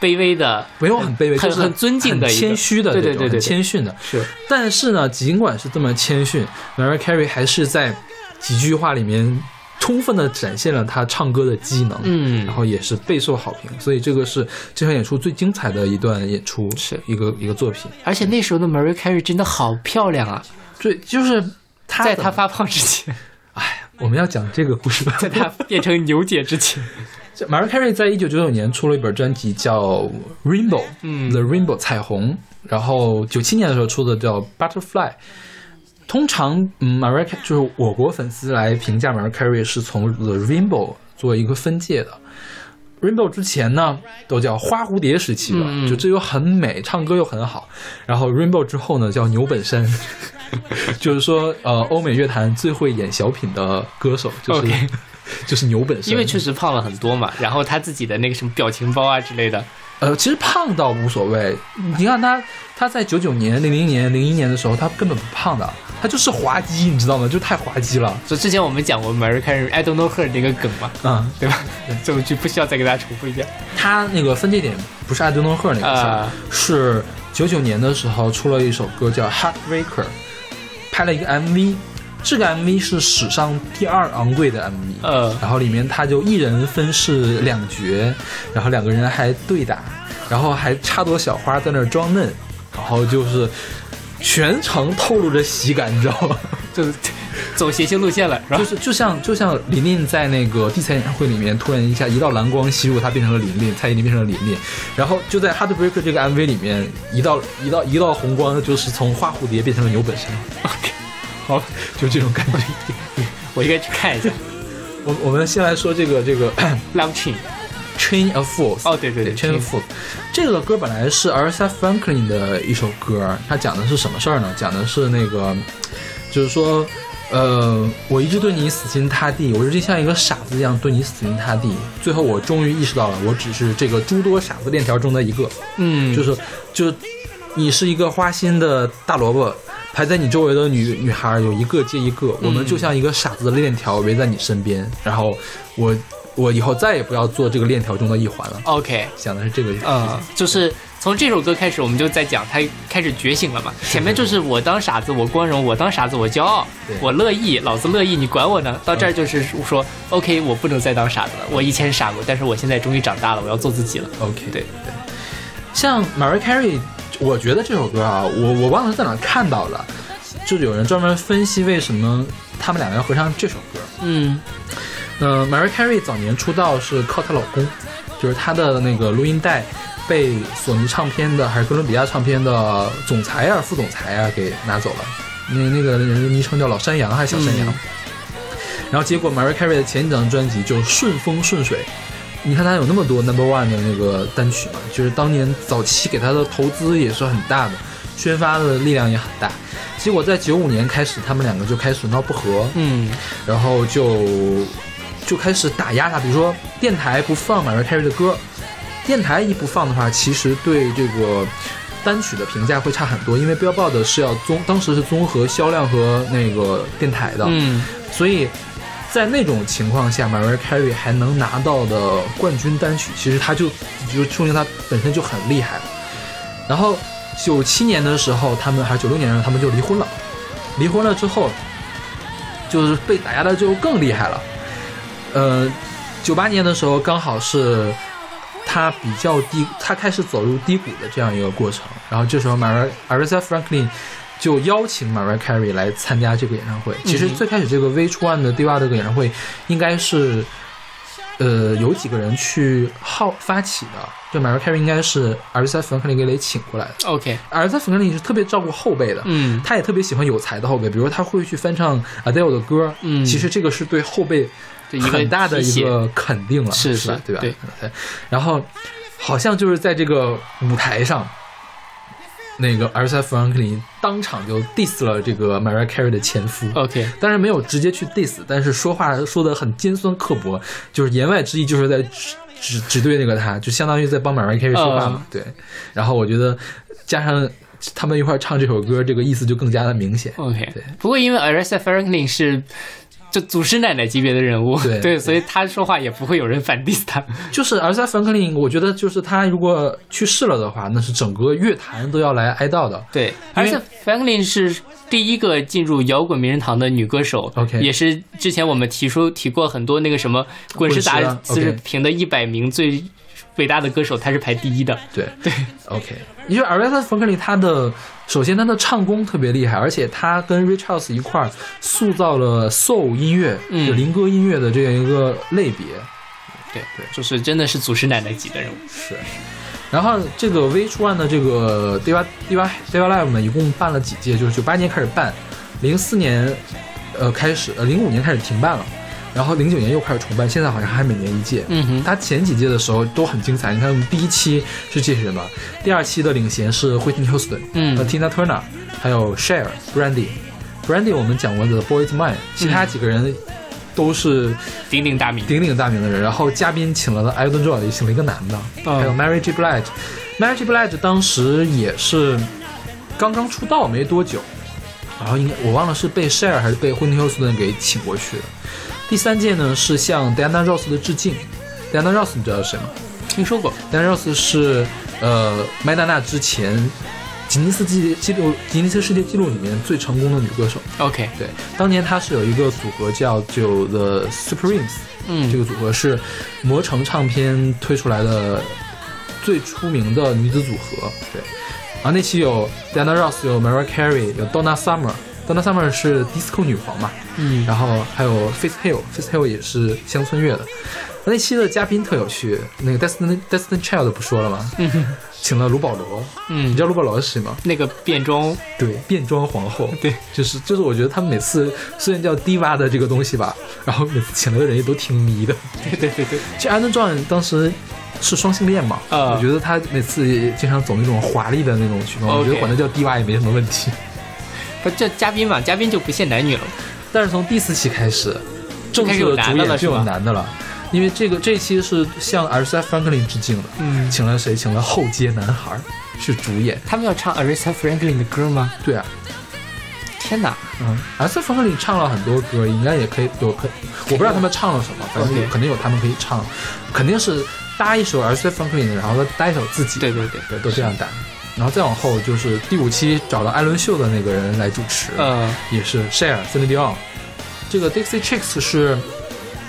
[0.00, 3.40] 卑微的，没有很卑微，就是很很尊敬的谦虚的对对对对对。
[3.40, 3.94] 谦逊的。
[4.02, 4.20] 是。
[4.48, 6.44] 但是呢，尽管是这么谦逊
[6.76, 7.94] ，Mariah Carey 还是在
[8.40, 9.40] 几句话里面
[9.78, 12.44] 充分的展现了她唱歌的机能，嗯。
[12.44, 14.44] 然后也是备受好评，所以这个是
[14.74, 17.00] 这场演出最精彩的一段演出，是。
[17.06, 17.90] 一个一个作品。
[18.04, 20.42] 而且那时候的 Mariah Carey 真的好漂亮啊，
[20.80, 21.42] 对，就是
[21.98, 23.14] 在她发胖之前，
[23.54, 25.14] 哎我们要讲这个故事吧。
[25.20, 26.82] 在她变成牛姐之前，
[27.34, 29.80] 这 Mariah Carey 在一九九九年出了一本专辑叫
[30.44, 32.36] 《Rainbow》，嗯，The Rainbow 彩虹。
[32.64, 35.08] 然后九七年的时候出的叫《Butterfly》。
[36.06, 42.10] 通常，嗯 Carey 就是我国粉丝来评价 Carey 是从 The Rainbow 做一个分界的。
[43.00, 47.66] Rainbow 之前呢，都叫花蝴蝶时期的，嗯就这又很美，唱歌又很好。
[48.06, 49.86] 然后 Rainbow 之后呢，叫牛本山，
[51.00, 54.72] 就是说，呃，欧美乐坛最会演小品的歌手，就是
[55.46, 56.12] 就是牛本身。
[56.12, 59.64] 因为确实胖了很多嘛，然后他自己的那个什么表情包啊之类的，
[60.00, 61.56] 呃，其实胖倒无所谓。
[61.96, 62.42] 你看他，
[62.76, 65.72] 他在九九年、零零年、零一年的时候，他根本不胖的，
[66.02, 67.28] 他就是滑稽，你知道吗？
[67.28, 68.16] 就太滑稽了。
[68.26, 71.58] 就之前我们讲过 Mariah Carey I don't know her 那个梗嘛，嗯，对吧？
[72.02, 73.46] 这么句不需要再给大家重复一遍。
[73.76, 74.74] 他那个分界点
[75.06, 80.02] 不是 I Don't Know Her 那个事儿，啊是九九年的时候出了一首歌叫《Heartbreaker》，
[81.00, 81.74] 拍了一个 MV。
[82.22, 88.14] 这个 MV 是史上第二昂贵的 MV，呃然后里面他就一人分饰两角，
[88.52, 89.78] 然后两个人还对打，
[90.28, 92.30] 然后还插朵小花在那儿装嫩，
[92.76, 93.48] 然后就是
[94.20, 96.36] 全程透露着喜感，你知道吗？
[96.74, 96.92] 就是
[97.56, 98.58] 走谐星路线了，是吧？
[98.58, 104.56] 就是就像就像琳琳在那个地彩演唱会里面，突然一下一道蓝光吸入，她变成了琳琳，蔡依林变成了琳琳，
[104.96, 110.26] 然后就在《Heartbreaker》这个 MV 里面，一道一道一道红光，就是从花蝴蝶变成了牛本身
[110.62, 110.92] ，OK，
[111.46, 111.62] 好，
[111.96, 112.58] 就这种感觉。
[113.54, 114.30] 我应该去看一下
[115.04, 116.52] 我我们先来说这个这个
[116.94, 117.34] Launching。
[117.98, 118.80] Chain of Fools。
[118.88, 119.82] 哦，对对对 Chain of Fools
[120.32, 124.54] 这个歌本来是 Aretha Franklin 的一首歌，它讲的是什么事儿呢？
[124.56, 125.54] 讲的是那个，
[126.30, 126.86] 就是说，
[127.30, 131.72] 呃，我一直对你死心塌地，我一直像一个傻子一样对你死心塌地，
[132.02, 136.36] 最后我终于意识到了，我只是这个诸多傻子链条中的一个，嗯，就是
[136.72, 136.92] 就
[137.54, 139.54] 你是一个花心的大萝卜。
[139.92, 145.36] 排在你周围的女女孩有一个接一个，我们就像一个傻子的链条围在你身边，然后
[145.74, 145.92] 我
[146.36, 148.60] 我以后再也不要做这个链条中的一环了。
[148.62, 149.84] OK，想的是这个意思。
[149.88, 153.72] 嗯，就是从这首歌开始，我们就在讲他开始觉醒了嘛。
[153.90, 156.66] 前面就是我当傻子，我光荣；我当傻子，我骄傲，
[157.00, 158.78] 我乐意，老子乐意，你管我呢？
[158.84, 161.44] 到这儿就是说，OK，我不能再当傻子了。
[161.50, 164.08] 我以前傻过，但是我现在终于长大了，我要做自己了。
[164.20, 164.92] OK，对对。
[165.72, 166.78] 像 Mariah Carey，
[167.18, 169.82] 我觉得这首歌啊，我我忘了在哪看到了，
[170.44, 172.26] 就是有人专门分析为什么
[172.58, 173.80] 他们两个要合唱这首歌。
[174.02, 174.38] 嗯
[175.20, 177.66] 嗯、m a r i a h Carey 早年出道是靠她老公，
[178.20, 179.64] 就是她的那个录音带
[180.10, 185.04] 被索尼唱片的还是哥伦比亚唱片的总裁啊、副总裁啊给拿走了。
[185.48, 187.68] 那那个人的昵称叫老山羊还是小山羊？
[187.68, 187.74] 嗯
[188.90, 191.84] 然后结果 Mariah Carey 的前几张专辑就顺风顺水。
[192.42, 197.74] 你看他有那么多 Number One 的那个单曲嘛，就是当年早期给他的投资也是很大的，
[198.16, 199.48] 宣发的力量也很大。
[199.96, 203.12] 结果在九五年开始，他们两个就开始闹不和，嗯
[203.46, 204.26] 然后就
[205.24, 208.36] 就开始打压他，比如说电台不放 Mariah Carey 的歌，
[209.10, 211.44] 电台一不放的话，其实对这个
[212.04, 217.82] 单曲的评价会差很多，因为 Billboard 是要综当时是综合销量和那个电台的，嗯
[218.12, 218.48] 所以
[219.10, 223.68] 在那种情况下，Mariah Carey 还能拿到的冠军单曲，其实他就
[224.14, 225.82] 就说明他本身就很厉害了。
[226.68, 226.96] 然后
[227.44, 230.06] 九七年的时候，他们还是九六年的时候，他们就离婚了。
[230.78, 231.50] 离婚了之后，
[232.68, 234.40] 就是被打压的就更厉害了。
[235.32, 235.68] 呃，
[236.22, 237.92] 九八年的时候刚好是
[238.72, 241.82] 他比较低，他开始走入低谷的这样一个过程。
[242.08, 243.88] 然后这时候 Mariah Aretha Franklin
[244.38, 246.94] 就邀请 Mariah Carey 来参加这个演唱会。
[247.04, 249.30] 其实最开始这个 Which One 的 Diva 这个演唱会
[249.66, 250.44] 应该是。
[251.42, 257.08] 呃，有几个人去号发起的，就 Mariah Carey 应该是 Aretha Franklin 给请过来的。
[257.08, 264.46] OK，Aretha Franklin 是特别照顾后辈的，嗯他也特别喜欢有才的后辈，比如他会去翻唱 Adele 的歌，嗯其实这个是对后辈
[264.98, 267.20] 很大的一个肯定了，是吧？
[267.24, 267.40] 对吧？
[267.40, 267.90] 对对。
[268.28, 268.64] 然后
[269.18, 271.28] 好像就是在这个舞台上，
[272.58, 276.66] 那个 Aretha Franklin 当场就 diss 了这个 Mariah Carey 的前夫。
[276.74, 280.60] OK，当然没有直接去 diss，但是说话说的很尖酸刻薄，
[280.92, 285.26] 就是言外之意就是在指指指对那个他，就相当于在帮 Mariah Carey 说话嘛。
[285.30, 285.42] 对，
[285.94, 286.56] 然后我觉得
[287.06, 287.48] 加上
[287.94, 290.32] 他们一块唱这首歌，这个意思就更加的明显。
[290.36, 292.62] OK，对不过因为 Aretha Franklin 是
[293.30, 297.24] 就祖师奶奶级别的人物，对 所以他说话也不会有人反 diss 他。
[297.52, 303.02] 就是 Aretha Franklin，我觉得就是他如果去世了的话，那是整个乐坛都要来哀悼的。
[303.12, 304.74] 对因为，Aretha Franklin 是
[305.08, 313.02] 第一个进入摇滚名人堂的女歌手 OK 也是之前我们提出提过很多那个什么滚石杂志评的一百名最
[313.56, 314.98] 伟大的歌手，他是排第一的。
[315.12, 315.52] 对对
[315.86, 316.16] ，OK。
[316.48, 317.92] 因为 Aretha Franklin 她的
[318.26, 325.86] 首先他的唱功特别厉害，而且他跟 Rich House 一块儿塑造了 soul 音乐，嗯就灵歌音乐的这样一个类别。
[326.72, 328.74] 对对，就是真的是祖师奶奶级的人物。
[328.88, 329.14] 是。
[329.90, 334.36] 然后这个 Which One 的这个 Diva Diva Diva Live 呢，一共办了几届？
[334.36, 335.34] 就是九八年开始办，
[335.82, 336.56] 零四年
[337.18, 338.86] 呃开始，呃零五年开始停办了，
[339.34, 341.64] 然后零九年又开始重办，现在好像还每年一届。
[341.68, 345.46] 嗯哼，他前几届的时候都很精彩，你看第一期是这些人吧，
[345.84, 348.60] 第二期的领衔是 Whitney Houston 嗯和 Tina Turner，
[349.00, 350.26] 还有 Share、Brandy。
[350.86, 353.32] Brandy 我们讲过的 Boys Mine，其他几个人
[353.94, 354.52] 都是
[354.88, 355.46] 鼎鼎大名。
[355.46, 356.20] 鼎鼎大名的人。
[356.20, 359.52] 然后嘉宾请了的 Elton John 也请了一个男的，嗯还有 Mary J.
[359.52, 359.84] Blige。
[360.40, 360.64] Mary J.
[360.64, 362.36] Blige 当时也是
[363.16, 364.40] 刚刚出道没多久，
[365.20, 368.42] 然后应该我忘了是被 Share 还是被 Whitney Houston 给请过去的。
[369.10, 371.34] 第三届呢是向 Diana Ross 的致敬。
[371.92, 372.84] Diana Ross 你知道是谁吗？
[373.28, 373.72] 听说过。
[373.92, 374.86] Diana Ross 是
[375.20, 376.78] 呃麦当娜之前
[377.48, 380.80] 吉尼斯纪纪录吉尼斯世界纪录里面最成功的女歌手。
[380.98, 384.92] OK，对，当年她是有一个组合叫就 The Supremes，
[385.26, 386.16] 嗯这个组合是
[386.62, 388.62] 魔城唱片推出来的
[389.42, 391.10] 最出名的女子组合。
[391.32, 391.42] 对，
[391.94, 395.10] 然后那期有 Diana Ross，有 Mariah Carey，有 Donna Summer。
[395.52, 400.64] Donna Summer 是 disco 女皇嘛，嗯然后还有 Faith Hill，Faith Hill 也是乡村乐的。
[401.24, 404.70] 那期的嘉宾特有趣，那个 Destiny Destiny Child 不说了吗？
[405.42, 407.56] 请了卢保罗，嗯你嗯知，道卢保罗是谁吗？
[407.64, 415.54] 那个变装，对，变装皇后， 对，就是就是，我觉得他们每次虽然叫 diva 的这个东西吧，然后每次请来的人也都挺迷的。
[415.82, 417.70] 对对对对，其实安东壮当时
[418.22, 423.90] 是双性恋嘛，啊我觉得他每次也经常走那种华丽的那种曲风，我觉得管他叫 diva 也没什么问题。
[424.82, 426.62] 不，这嘉宾嘛，嘉宾就不限男女了。
[427.12, 428.36] 但是从第四期开始，
[428.92, 430.48] 正式的主演就有男的了，
[430.92, 434.54] 因为这个这一期是向 Aretha Franklin 致敬的，嗯请了谁？
[434.54, 435.78] 请了后街男孩
[436.20, 436.80] 是主演。
[436.86, 438.72] 他们要唱 Aretha Franklin 的歌吗？
[438.84, 439.04] 对啊，
[440.20, 440.56] 天哪！
[440.80, 443.68] 嗯，a r i Franklin 唱了很多歌，应该也可以有可，
[444.06, 446.44] 我不知道他们唱了什么，反正有肯定有他们可以唱，
[446.92, 447.44] 肯定是
[447.76, 451.06] 搭一首 a r i Franklin 的，然后搭一首自己，对对对对，都这样搭。
[451.60, 456.94] 然后再往后就是第五期找了艾伦秀的那个人来主持，嗯也是 Share、Celine Dion。
[457.68, 458.96] 这个 Dixie Chicks 是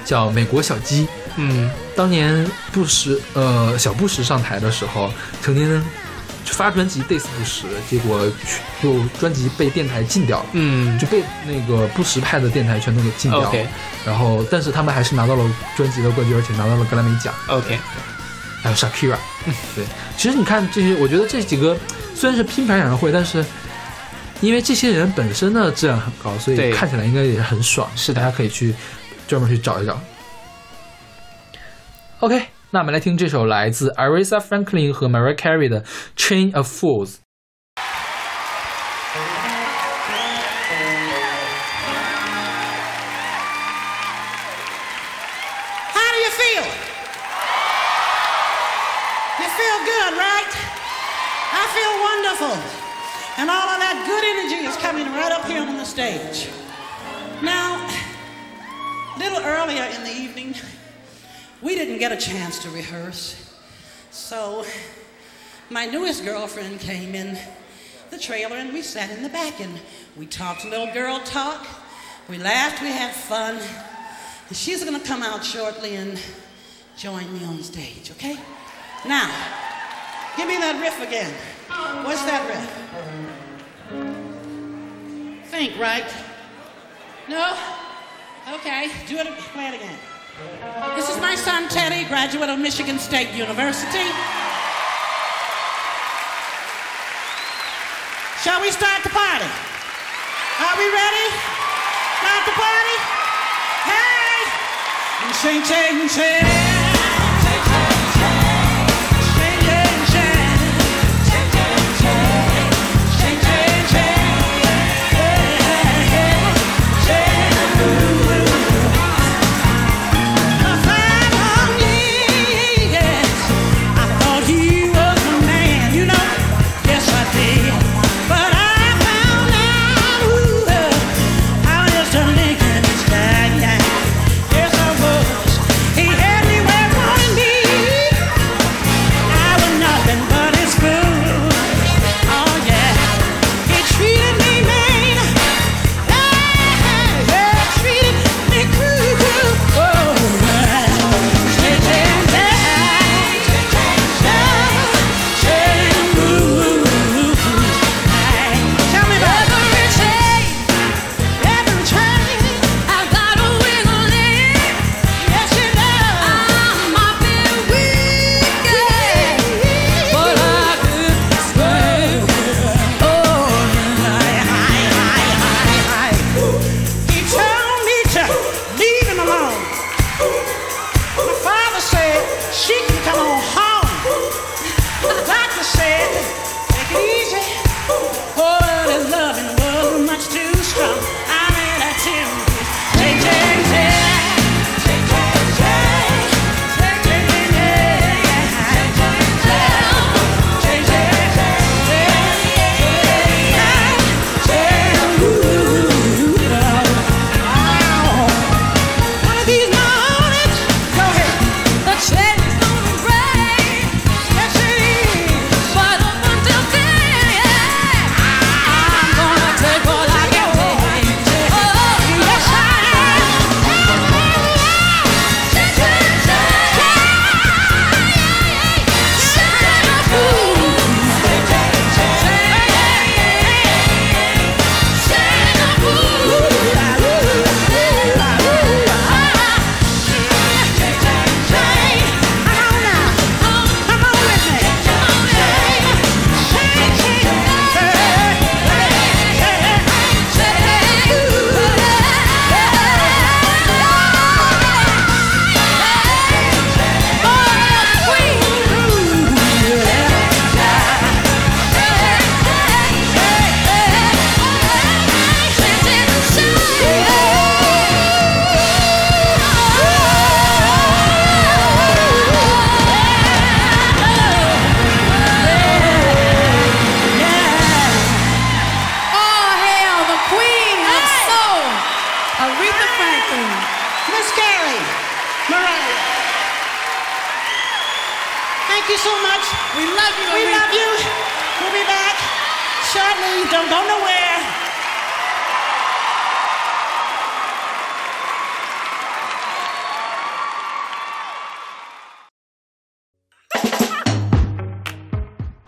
[0.06, 5.12] 叫美国小鸡，嗯当年布什呃小布什上台的时候，
[5.42, 5.86] 曾经
[6.46, 8.26] 发专辑 diss 布什，结果
[8.82, 10.46] 就专辑被电台禁掉了。
[10.54, 13.52] 嗯就被那个布什派的电台全都给禁掉了。
[14.06, 17.34] 然后，但是他们还是拿到了专辑的冠军，而且拿到了格莱美奖。
[17.48, 17.78] OK，
[18.62, 19.18] 还有 Shakira，
[19.76, 19.84] 对，
[20.16, 21.76] 其实你看这些，我觉得这几个
[22.14, 23.44] 虽然是拼盘演唱会，但是
[24.40, 27.90] 因为这些人本身的质量很高，所以看起来应该也是很爽。
[27.96, 28.74] 是大家可以去
[29.28, 30.00] 专门去找一找。
[32.20, 32.40] OK，
[32.70, 35.82] 那我们来听这首来自 Aretha Franklin 和 Mariah Carey 的
[36.16, 37.08] 《Chain of Fools》。
[59.62, 60.56] Earlier in the evening,
[61.62, 63.56] we didn't get a chance to rehearse.
[64.10, 64.66] So
[65.70, 67.38] my newest girlfriend came in
[68.10, 69.72] the trailer and we sat in the back and
[70.18, 71.68] we talked little girl talk.
[72.28, 73.60] We laughed, we had fun.
[74.48, 76.20] And she's gonna come out shortly and
[76.98, 78.38] join me on stage, okay?
[79.06, 79.30] Now,
[80.38, 81.32] give me that riff again.
[82.04, 82.68] What's that riff?
[85.52, 86.12] Think, right?
[87.30, 87.56] No?
[88.50, 89.98] Okay, do it, play it again.
[90.96, 94.10] This is my son Teddy, graduate of Michigan State University.
[98.42, 99.46] Shall we start the party?
[99.46, 101.28] Are we ready?
[102.18, 102.98] Start the party?
[103.86, 104.50] Hey!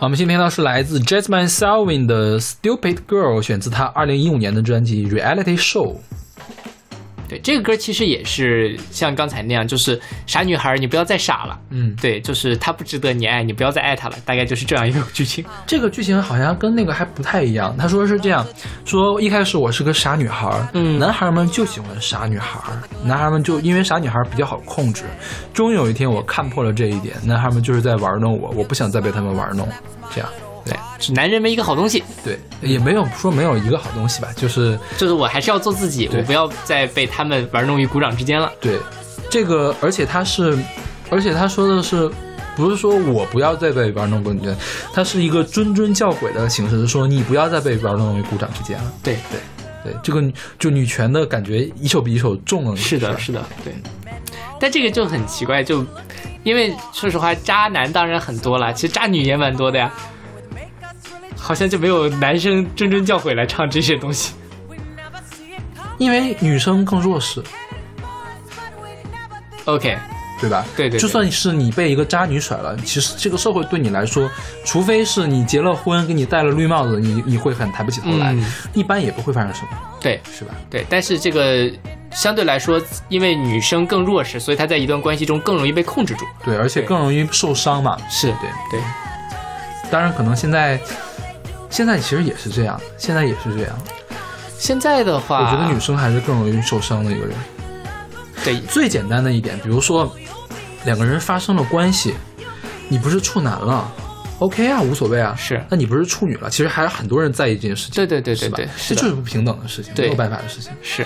[0.04, 5.96] 我们先听到是来自 Jasmine Selwyn 的《Stupid Girl》，选自她二零一五年的专辑《Reality Show》。
[7.44, 11.60] 对，这个歌其实也是像刚才那样，就是傻女孩，你不要再傻了。
[11.70, 15.44] 嗯，对，就是她不值得你爱，你不要再爱她了，大概就是这样一个剧情。
[15.68, 17.76] 这个剧情好像跟那个还不太一样。
[17.78, 18.46] 他说是这样，
[18.86, 22.60] 说一开始我是个傻女孩，嗯男孩们就喜欢傻女孩，
[23.04, 25.04] 男孩们就因为傻女孩比较好控制。
[25.54, 29.68] 终于有一天我看破了这一点，男孩们就是在玩弄我，我不想再被他们玩弄。
[30.14, 30.30] 这样，
[31.12, 38.52] 男人没一个好东西，对，也没有说没有一个好东西吧，就是就是我还是要做自己，我不要再被他们玩弄于股掌之间了。
[38.62, 38.80] 对，
[39.30, 40.58] 这个，而且他是，
[41.10, 42.10] 而且他说的是，
[42.56, 44.56] 不是说我不要再被玩弄于股
[44.94, 48.94] 他是一个谆谆教诲的形式，是说你不要再被玩弄于股掌之间了。
[49.04, 50.24] 对对，对，这个
[50.58, 52.78] 就女权的感觉一手比一手重了。
[52.78, 53.74] 是的，是的，对。
[54.60, 55.86] 但这个就很奇怪，就
[56.44, 59.92] 因为说实话，渣男当然很多了，其实渣女也蛮多的呀。
[61.44, 64.34] 好像就没有男生谆谆教诲来唱这些东西。
[65.98, 67.42] 因为女生更弱势
[69.66, 69.98] ，OK，
[70.40, 70.66] 对吧？
[70.76, 74.30] 对对对就算是你被一个渣女甩了，其实这个社会对你来说，
[74.66, 80.56] 除非是你结了婚，给你戴了绿帽子，你你会很抬不起头来，嗯一般也不会发生什么，对是吧？
[80.70, 81.72] 对，但是这个
[82.12, 86.26] 相对来说，因为女生更弱势，所以她在一段关系中更容易被控制住。
[86.44, 87.98] 对，而且更容易受伤嘛。
[88.10, 88.80] 是对，对，
[89.92, 90.80] 当然可能现在，
[91.74, 93.76] 现在其实也是这样，现在也是这样。
[94.60, 97.36] 现在的话，我觉得女生还是更容易受伤的一个人。
[98.44, 100.16] 对最简单的一点，比如说
[100.86, 102.14] 两个人发生了关系，
[102.90, 103.92] 你不是处男了
[104.38, 105.36] ，OK 啊，无所谓啊。
[105.36, 107.96] 是那你不是处女了，其实还是很多人在意这件事情。
[107.96, 110.72] 对对对对对这就是不平等的事情，没有办法的事情。
[110.84, 111.04] 是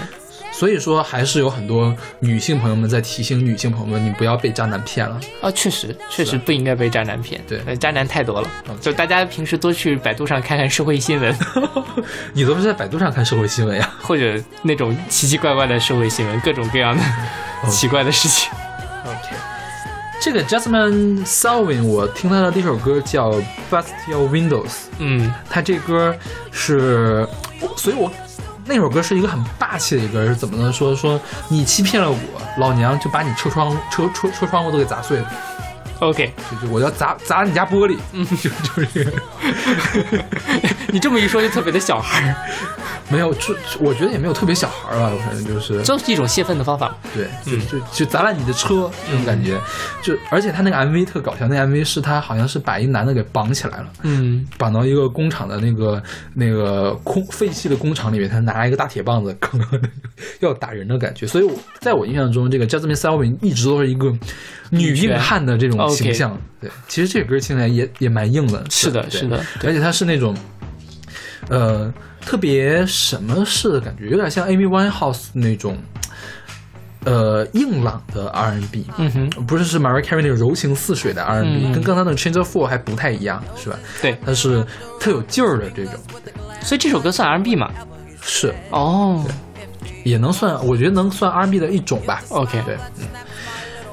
[0.57, 5.19] 所以说，还是有很多女性朋友们在提醒女性朋友们，你不要被渣男骗了。
[5.39, 7.39] 啊，确实确实不应该被渣男骗。
[7.47, 8.49] 对呃渣男太多了，
[8.81, 11.37] 就大家平时多去百度上看看社会新闻，
[12.33, 13.87] 你都是在百度上看社会新闻呀？
[14.01, 18.51] 或者那种奇奇怪怪的社会新闻，各种各样的奇怪的事情。
[19.05, 19.35] OK，
[20.19, 23.31] 这个 Jasmine Sullivan，我听他的第一首歌叫
[23.69, 24.65] 《Bust Your Windows》，
[24.97, 26.15] 嗯，他这歌
[26.51, 27.27] 是，
[27.77, 28.11] 所以我
[28.67, 30.71] 那首歌是一个很霸气的一个歌，是怎么呢？
[30.71, 32.17] 说说你欺骗了我，
[32.59, 35.31] 老娘就把你车窗车车车窗户都给砸碎了
[35.99, 39.11] ，OK，就就我要砸砸你家玻璃， 嗯，就就是这个。
[40.91, 42.35] 你这么一说就特别的小孩儿，
[43.09, 46.95] 没有，就我觉得也没有特别小孩儿吧，反正就是就是一种泄愤的方法。
[47.13, 49.57] 对，就就就砸烂你的车那种感觉，
[50.01, 56.01] 就而且他那个 MV 特搞笑，那 MV 是他好像是把一男的给绑起来了，嗯，绑到一个工厂的那个
[56.33, 59.67] 那个空废弃的工厂里面，他拿一个大铁棒子，可能
[60.41, 61.25] 要打人的感觉。
[61.25, 64.13] 所以我在我印象中，这个 Jasmine Sullivan 一直都是一个
[64.69, 66.37] 女硬汉的这种形象。
[66.59, 70.35] 对，其实这个歌听起来也也蛮硬的，是的是的而且他是那种
[71.49, 71.93] 呃
[72.27, 75.77] 特别什么式的感觉，有点像 Amy Winehouse 那种。
[77.05, 83.79] 呃，硬朗的 R&B，嗯哼，不是是 Mariah Carey 那种柔情似水的 R&B，、嗯跟刚才那个 Change Four 还不太一样，是吧？
[84.01, 84.61] 对，它是
[84.99, 85.93] 特有劲儿的这种，
[86.59, 87.71] 所以这首歌算 R&B 嘛？
[88.21, 89.23] 是哦
[90.03, 92.21] 也能算，我觉得能算 R&B 的一种吧。
[92.27, 93.05] ，OK，对，嗯。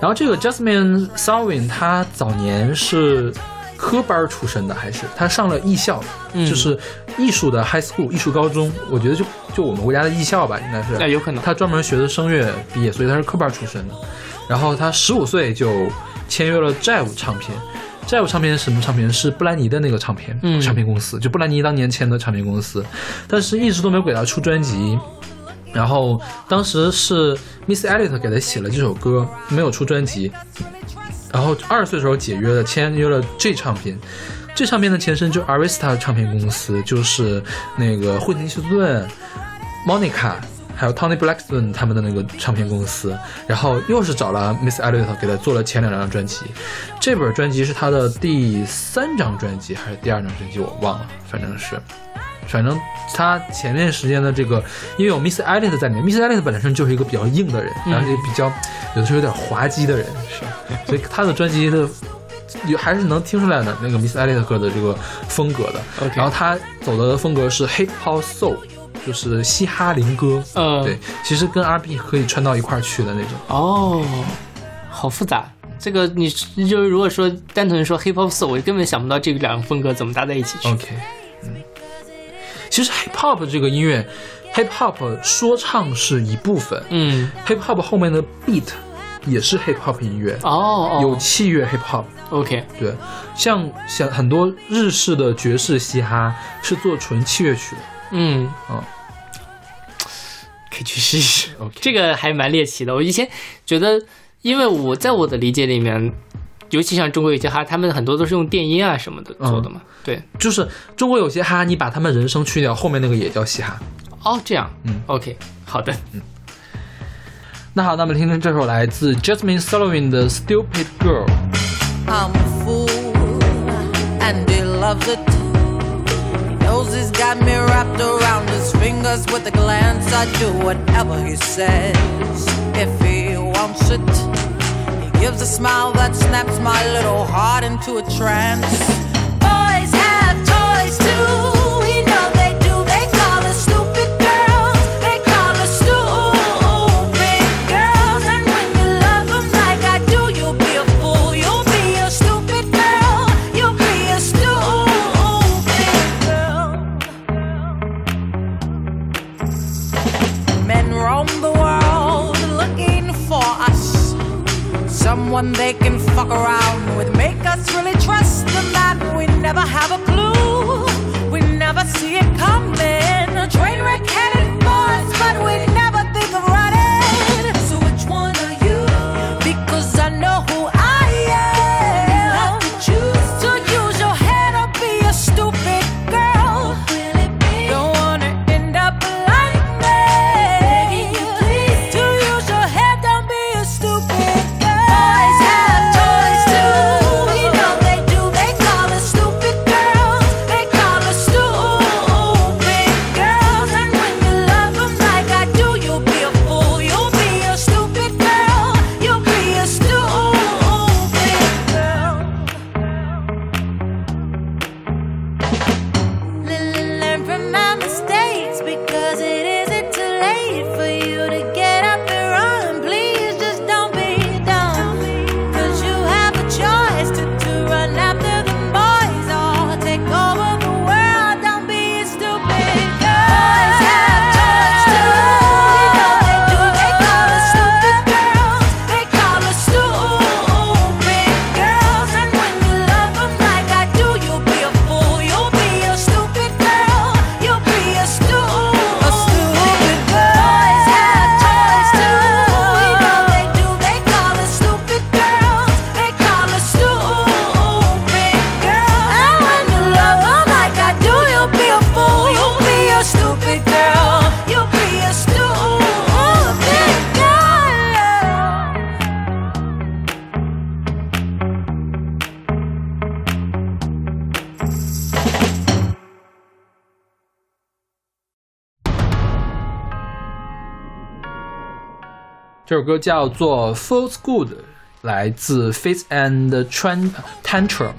[0.01, 3.33] 然后这个 Jasmine Sullivan，她早年是
[3.85, 6.03] 科班出身的，还是他上了艺校，
[6.33, 6.79] 嗯就是
[7.19, 9.23] 艺术的 high school 艺术高中，我觉得就
[9.55, 10.97] 就我们国家的艺校吧，应该是。
[10.99, 11.45] 那有可能。
[11.45, 13.95] 他专门学的声乐毕业，所以他是科班出身的。
[14.49, 15.87] 然后他十五岁就
[16.31, 17.51] 签约了 Jive 唱片。
[18.07, 19.13] Jive 唱片是什么唱片？
[19.13, 22.83] 是布兰妮的那个唱片、嗯唱片公司，就布兰妮当年签的唱片公司，
[23.29, 24.99] 但是一直都没有给他出专辑。
[25.75, 27.37] 然后当时是
[27.67, 30.33] Miss Elliot 给他写了这首歌，没有出专辑。
[31.35, 33.99] 然后二十岁的时候解约了，签约了 J 唱片。
[34.55, 37.43] J 唱片的前身就是 Arista 唱片公司，就是
[37.77, 39.05] 那个惠特尼休斯顿、
[39.85, 40.35] Monica
[40.77, 46.45] 还有 Tony Blackstone 他们的那个唱片公司，然后又是找了 Miss Elliot 给他做了前两张专辑。
[47.01, 51.77] 这本专辑是他的第三张专辑还是第二张专辑，我忘了，反正是。
[52.49, 52.79] 反正
[53.15, 54.63] 他前面时间的这个，
[54.97, 58.47] 因为有 Miss Alice 在里面，Miss Alice 本身就是一个比较硬的人，然后也比较
[58.95, 60.45] 有的时候有点滑稽的人，是，
[60.87, 61.89] 所以他的专辑的
[62.67, 64.97] 有还是能听出来的那个 Miss Elliot 歌的这个
[65.29, 65.81] 风格的。
[66.15, 68.57] 然后他走的风格是 Hip Hop Soul，
[69.07, 70.43] 就是嘻哈灵歌。
[70.55, 73.31] 嗯对，其实跟 R&B 可以穿到一块儿去的那种。
[73.49, 74.05] 哦，
[74.89, 75.51] 好复杂。
[75.77, 80.69] 这个你就是如果说单纯说 hip hop soul，我根本想不到这两个风格怎么搭在一起去。
[80.69, 80.89] OK，
[81.43, 81.51] 嗯，
[82.75, 84.05] 其实 Hip Hop 这个音乐
[84.53, 88.65] ，Hip Hop 说唱是一部分、嗯，h i p Hop 后面的 Beat
[89.29, 92.05] 也是 Hip Hop 音乐，哦，哦有器乐 Hip Hop。
[92.31, 92.93] OK，对，
[93.37, 96.35] 像像很多日式的爵士嘻哈
[96.65, 97.83] 是做纯器乐曲的。
[98.11, 98.83] 嗯嗯
[100.69, 101.51] 可以去试试。
[101.61, 101.79] OK，。
[101.81, 102.93] 这个还蛮猎奇的。
[102.93, 103.29] 我以前
[103.65, 104.03] 觉得，
[104.43, 106.13] 因为我在我的理解里面，
[106.75, 109.81] 尤其像中国有些哈，他们很多都是用电音啊什么的做的嘛。
[110.05, 113.79] 对，就是中国有些哈，你把他们人声去掉，后面那个也叫嘻哈。
[114.25, 116.21] 哦，这样，嗯，OK，好的，嗯
[117.75, 121.27] 那好，那么听听这首来自 Jasmine Sullivan 的《Stupid Girl》。
[122.07, 122.89] I'm a fool,
[124.21, 125.19] and he loves it.
[126.49, 130.13] He knows he's got me wrapped around his fingers with a glance.
[130.13, 134.54] I do whatever he says if he wants it.
[135.25, 139.14] Gives a smile that snaps my little heart into a trance.
[165.53, 167.15] They can fuck around with.
[167.17, 169.91] Make us really trust them that we never have
[282.85, 284.49] 歌叫做《Feels Good》，
[285.03, 287.11] 来自 Face and Tran
[287.43, 287.93] Tantrum，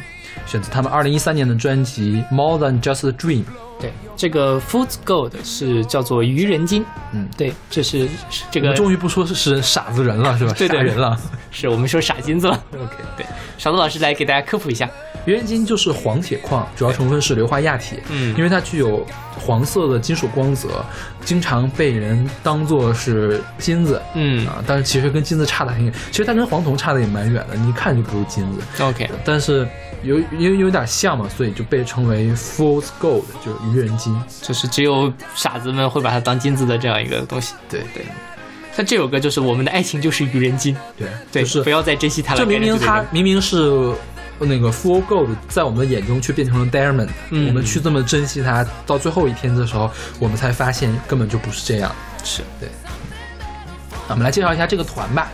[0.45, 3.43] 选自他们二零一三年的专辑《More Than Just a Dream》。
[3.77, 10.53] 对，这个 Food Gold 是叫做愚人金，嗯，对，这是是这个们终于不说是是傻子人了，是吧？
[10.57, 11.19] 对对傻人了。
[11.51, 12.63] 是我们说傻金子了。
[12.73, 13.25] OK，对，
[13.57, 14.89] 勺子老师来给大家科普一下。
[15.25, 19.05] 愚人金就是黄铁矿，主要成分是硫化亚铁，嗯因为它具有
[19.37, 20.85] 黄色的金属光泽，
[21.23, 24.01] 经常被人当做是金子。
[24.13, 28.83] 嗯啊，但是其实跟金子差的很远，其实它跟黄铜差的也蛮远的，你一看就不是金子。
[28.83, 29.67] ，OK，但是
[30.03, 34.15] 有因为有点像嘛，所以就被称为 fool's gold，就是愚人金。
[34.41, 37.55] 就是只有傻子们会把它当金子的这样一个东西。
[37.67, 38.05] 对对
[38.77, 42.39] 但这首歌就是我们的爱情就是愚人金，对，对，就是不要再珍惜它了。
[42.39, 43.93] 这明明它明明是
[44.39, 47.09] 那个 full gold，在我们的眼中却变成了 diamond。
[47.29, 49.89] 嗯我们去这么珍惜它，到最后一天的时候，
[50.19, 51.93] 我们才发现根本就不是这样。
[52.23, 52.69] 是对。
[54.07, 55.29] 那我们来介绍一下这个团吧。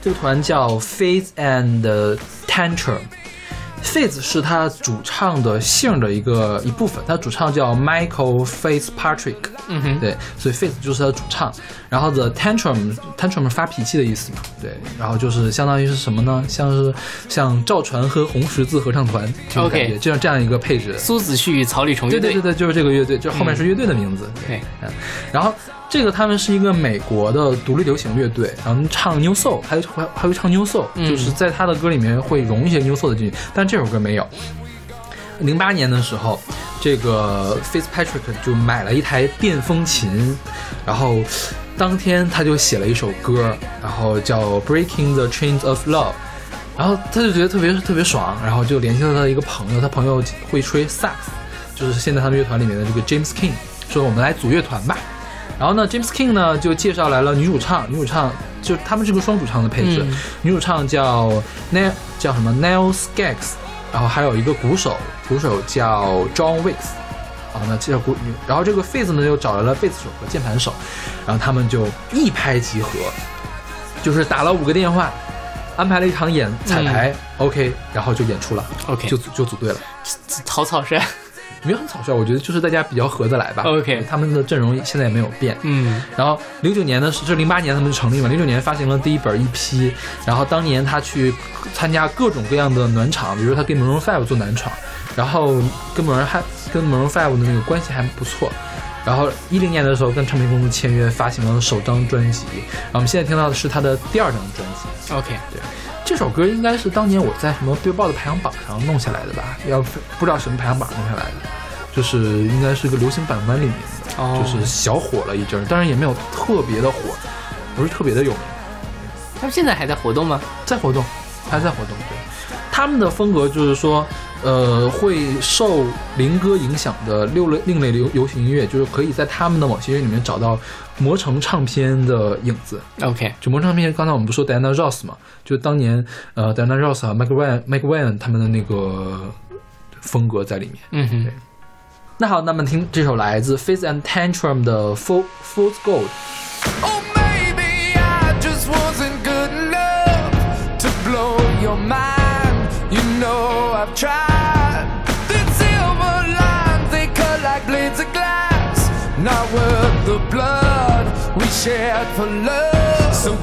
[0.00, 3.00] 这个团叫 Faith and Tantrum。
[3.82, 9.36] Faith 是他主唱的姓的一个一部分，他主唱叫 Michael Fitzpatrick。
[9.70, 11.52] 嗯哼，对，所以 Faith 就是他的主唱，
[11.90, 16.42] 然后 The Tantrum Tantrum 是发脾气的意思嘛，对，然后就是相当于是什么呢？
[16.48, 16.94] 像是
[17.28, 20.98] 像赵传和红十字合唱团这种 OK 感觉这样这样一个配置。
[20.98, 24.30] 苏子旭草履虫乐队，对对对对，就是这个乐队，就后面是乐队的名字。
[24.46, 24.90] 对嗯，
[25.32, 25.54] 然后
[25.88, 34.26] 这个他们是一个美国的独立流行乐队，然后唱 New Soul，还有还还会唱 New Soul，、嗯就是在他的歌里面会融一些 New Soul 的进去，但这首歌没有。
[35.40, 36.38] 零八年的时候，
[36.80, 40.36] 这个 Fitzpatrick 就买了一台电风琴，
[40.84, 41.20] 然后
[41.76, 46.10] 当天他就写了一首歌，然后叫《Breaking the Chains of Love》。
[46.76, 51.30] 然后他就觉得特别特别爽，然后就联系了他的一个朋友，他朋友会吹萨克斯，
[51.74, 53.52] 就是现在他们乐团里面的这个 James King，
[53.88, 54.96] 说我们来组乐团吧。
[55.58, 58.30] 然后呢，James King 呢就介绍来了女主唱，女主唱
[58.62, 60.16] 就是他们是个双主唱的配置，嗯。
[60.42, 61.30] 女主唱叫
[61.72, 63.54] Neil 叫什么？Neil Skaggs，
[63.92, 64.96] 然后还有一个鼓手，
[65.28, 66.96] 鼓手叫 John Wicks。
[67.54, 68.14] 啊，那这鼓，
[68.46, 70.72] 然后这个 Fizz 呢又找来了贝斯手和键盘手，
[71.26, 72.90] 然后他们就一拍即合，
[74.02, 75.10] 就是打了五个电话，
[75.74, 79.76] 安排了一场演彩排、o k 然后就演出了 OK 就组就组队了。
[80.44, 81.00] 草草率，
[81.62, 83.62] 没有很草率，我觉得就是大家比较合得来吧。
[83.64, 85.56] OK 他们的阵容现在也没有变。
[85.62, 89.92] 嗯然后零九年的是，这零八年他们就成立嘛，零九年发行了第一本 EP，
[90.24, 91.34] 然后当年他去
[91.74, 94.72] 参加各种各样的暖场，比如他跟 Maroon Five 做暖场，
[95.16, 95.54] 然后
[95.94, 98.50] 跟 Maroon 还跟 Maroon Five 的那个关系还不错。
[99.04, 102.44] 然后一零年的时候跟唱片公司签约，发行了首张专辑。
[102.52, 105.14] 然后我们现在听到的是他的第二张专辑。
[105.14, 105.60] ，OK，对，
[106.08, 109.58] 这首歌应该是当年我在什么 Billboard 的排行榜上弄下来的吧？
[109.68, 111.34] 要不不知道什么排行榜弄下来的，
[111.94, 113.74] 就是应该是个流行榜单里面
[114.16, 116.98] 的，哦就是小火了一阵儿，但是也没有特别的火，
[117.76, 118.40] 不是特别的有名。
[119.38, 120.40] 他们现在还在活动吗？
[120.64, 121.04] 在活动，
[121.50, 122.16] 还在活动，对，
[122.72, 124.06] 他们的风格就是说，
[124.42, 125.84] 呃，会受
[126.16, 130.58] 林歌影响的六类另类流流行音乐，就是可以在他们的某些乐里面找到
[130.98, 132.80] 魔城唱片的影子。
[133.02, 136.04] OK，就魔城唱片，刚才我们不说 Diana Ross 嘛，就当年
[136.34, 139.32] 呃 Diana Ross 和 Mike Wan Mike Wan 他们的那个
[140.00, 140.76] 风格在里面。
[140.90, 141.26] 嗯哼，
[142.18, 146.08] 那好，那么听这首来自 Face and Tantrum 的 Full Fool's Gold。
[146.82, 150.32] Oh, maybe I just wasn't good enough
[150.80, 152.68] to blow your mind.
[152.90, 154.37] You know I've tried.
[161.50, 163.14] Shared for love.
[163.14, 163.36] So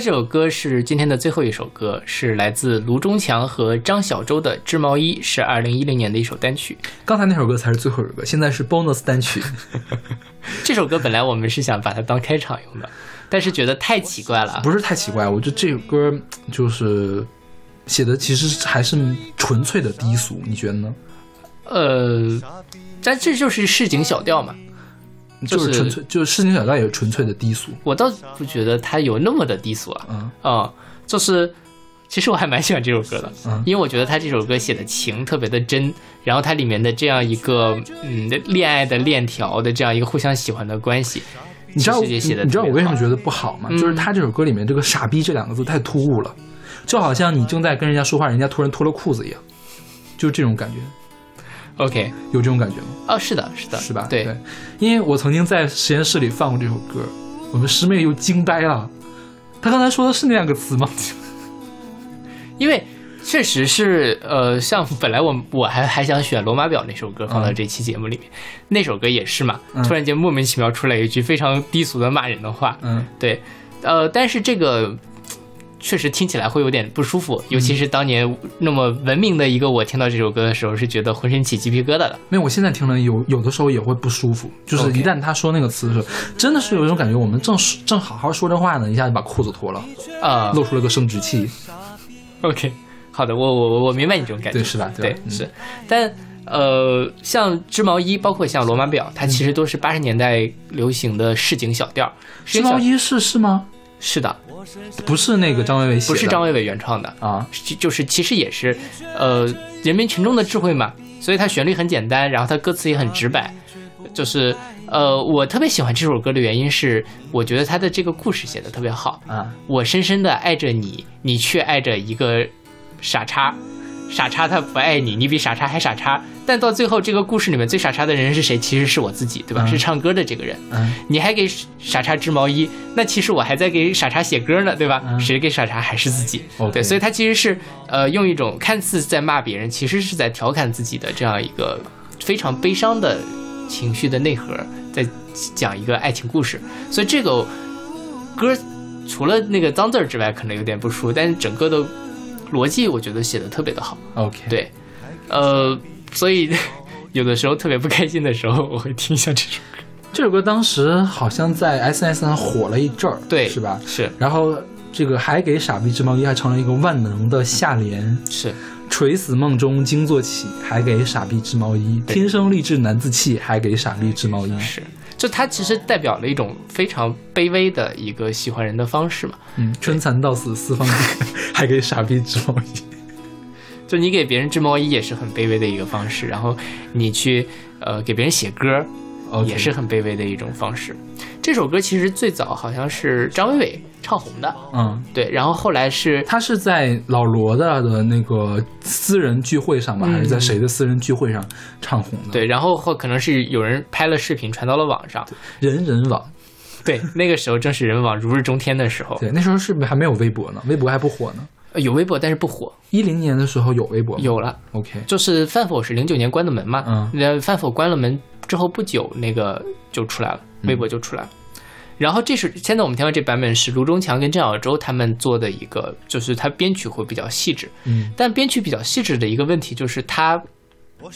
[0.00, 6.78] 这首歌是今天的最后一首歌，是来自卢中强和张小舟的《织毛衣》，是二零一零年的一首单曲。
[7.04, 9.42] 刚才那首歌才是最后一首歌，现在是 bonus 单曲。
[10.62, 12.88] 这首歌本来我们是想把它当开场用的，
[13.28, 14.60] 但是觉得太奇怪了。
[14.62, 16.16] 不是太奇怪，我觉得这首歌
[16.52, 17.26] 就是
[17.86, 18.96] 写的其实还是
[19.36, 20.94] 纯粹的低俗，你觉得呢？
[21.64, 22.40] 呃，
[23.02, 24.54] 但这就是市井小调嘛。
[25.46, 27.70] 就是纯粹，就是市井小调也是纯粹的低俗。
[27.84, 30.06] 我倒不觉得它有那么的低俗啊。
[30.10, 30.72] 嗯啊、
[31.06, 31.52] 就是
[32.08, 35.92] 其实我还蛮喜欢这首歌的，嗯因为我觉得他这首歌写的情特别的真，
[36.24, 41.22] 然后它里面的这样一个嗯恋爱的链条的这样一个互相喜欢的关系，
[41.74, 43.68] 你知道我为什么觉得不好吗？
[43.70, 46.34] 嗯就是他这首歌里面这个“傻逼”这两个字太突兀了，
[46.86, 49.40] 就好像你正在跟人家说话，人家突然脱了裤子一样，
[50.16, 50.78] 就这种感觉，
[51.78, 52.82] OK 有这种感觉吗？
[53.08, 54.06] 哦，是的，是的，是吧？
[54.08, 54.28] 对，
[54.78, 57.00] 因为我曾经在实验室里放过这首歌，
[57.52, 58.88] 我们师妹又惊呆了。
[59.62, 60.88] 她刚才说的是那两个词吗？
[62.58, 62.84] 因为
[63.24, 68.28] 确实是，呃，像本来我我还还想选《罗马表》那首歌放到这期节目里面，
[68.68, 73.40] 那首歌也是嘛，嗯突然间莫名其妙出来一句非常低俗的骂人的话，嗯，对，
[73.82, 74.96] 呃，但是这个
[75.80, 82.18] 确实听起来会有点不舒服，尤其是当年那么文明的一个我听到这首歌的时候，是觉得浑身起鸡皮疙瘩的。
[82.28, 86.06] 没有，我现在听了有有的时候也会不舒服，就是一旦他说那个词的时候，
[86.36, 87.56] 真的是有一种感觉，我们正
[87.86, 89.84] 正好好说着话呢，一下就把裤子脱了，
[90.20, 91.48] 啊、露出了个生殖器
[92.42, 92.72] ，OK，
[93.12, 94.90] 好的，我我我我明白你这种感觉，对，是吧？
[94.96, 95.48] 对是，
[95.86, 96.12] 但
[96.44, 102.10] 呃，像织毛衣，包括像罗马表，它其实都是八十年代流行的市井小调。
[102.46, 103.66] 织毛衣是是吗？
[104.00, 104.34] 是的，
[105.06, 108.76] 不是那个张伟伟写的，不是张伟伟原创的，啊，就就是其实也是
[109.16, 109.46] 呃
[109.82, 113.52] 人民群众的智慧嘛，所以它旋律很简单，然后它歌词也很直白。
[114.14, 114.56] 就是
[114.86, 119.20] 呃，我特别喜欢这首歌的原因是，我觉得它的这个故事写的特别好。
[119.26, 122.44] 啊，我深深的爱着你，你却爱着一个
[123.00, 123.54] 傻叉，
[124.10, 126.22] 傻叉他不爱你，你比傻叉还傻叉。
[126.46, 128.58] 但到最后，这个故事里面最傻叉的人是谁？
[128.58, 129.62] 其实是我自己，对吧？
[129.64, 130.56] 嗯是唱歌的这个人。
[130.70, 131.46] 嗯你还给
[131.78, 135.02] 傻叉织毛衣，那其实我还在给傻叉写歌呢，对吧？
[135.06, 136.42] 嗯谁给傻叉还是自己。
[136.72, 141.78] 对，所以他其实是呃用一种看似在骂别人，其实是在调侃自己的这样一个
[142.20, 143.18] 非常悲伤的
[143.68, 144.58] 情绪的内核，
[144.92, 145.06] 在
[145.54, 146.58] 讲一个爱情故事。
[146.90, 147.46] 所以这个
[148.36, 148.56] 歌
[149.06, 151.84] 除了那个脏字儿之外，可能有点不舒服，但是整个的
[152.52, 153.96] 逻辑我觉得写的特别的好。
[154.14, 154.70] ，OK，，对，
[155.28, 155.78] 呃，
[156.12, 156.50] 所以
[157.12, 159.78] 有的时候特别不开心的时候，我会听一下这首歌。
[160.12, 163.80] 这首歌当时好像在 SNS 上火了一阵儿，对，是吧？
[163.86, 164.56] 是然后
[164.90, 168.52] 这个还给傻逼织毛衣还成了一个万能的下联，是，
[168.88, 174.58] 垂死梦中惊坐起，还给傻逼织毛衣，天生丽质难自弃，还给傻逼织毛衣。
[174.58, 174.82] 是，
[175.18, 179.34] 就它其实代表了一种非常卑微的一个喜欢人的方式嘛。
[179.56, 182.82] 嗯，春蚕到死丝方尽， 还给傻逼织毛衣。
[183.88, 186.56] 就你给别人织毛衣也是很卑微的一个方式，然后
[186.92, 187.46] 你去
[187.80, 188.66] 呃给别人写歌
[189.44, 190.94] 也是很卑微的一种方式。
[191.48, 201.42] 这首歌其实最早好像是张伟伟唱红的，嗯，对，然后后来是他是在老罗的的那个私人聚会上吧，嗯还是在谁的私人聚会上
[201.80, 205.26] 唱红的？，对，然后后可能是有人拍了视频传到了网上，
[205.58, 206.22] 人人网。
[206.84, 210.60] 对，那个时候正是人网如日中天的时候，对，那时候是不是还没有微博呢？
[210.66, 211.48] 微博还不火呢。
[211.72, 214.18] 呃有微博但是不火，一零年的时候有微博？
[214.20, 214.54] 有了。
[214.72, 221.28] OK，就是饭否是零九年关的门嘛，嗯那饭否关了门之后不久，那个就出来了，嗯微博就出来了。
[221.98, 230.40] 然后这是现在我们听到这版本是卢中强跟郑晓舟他们做的一个，就是他编曲会比较细致，嗯，但编曲比较细致的一个问题就是它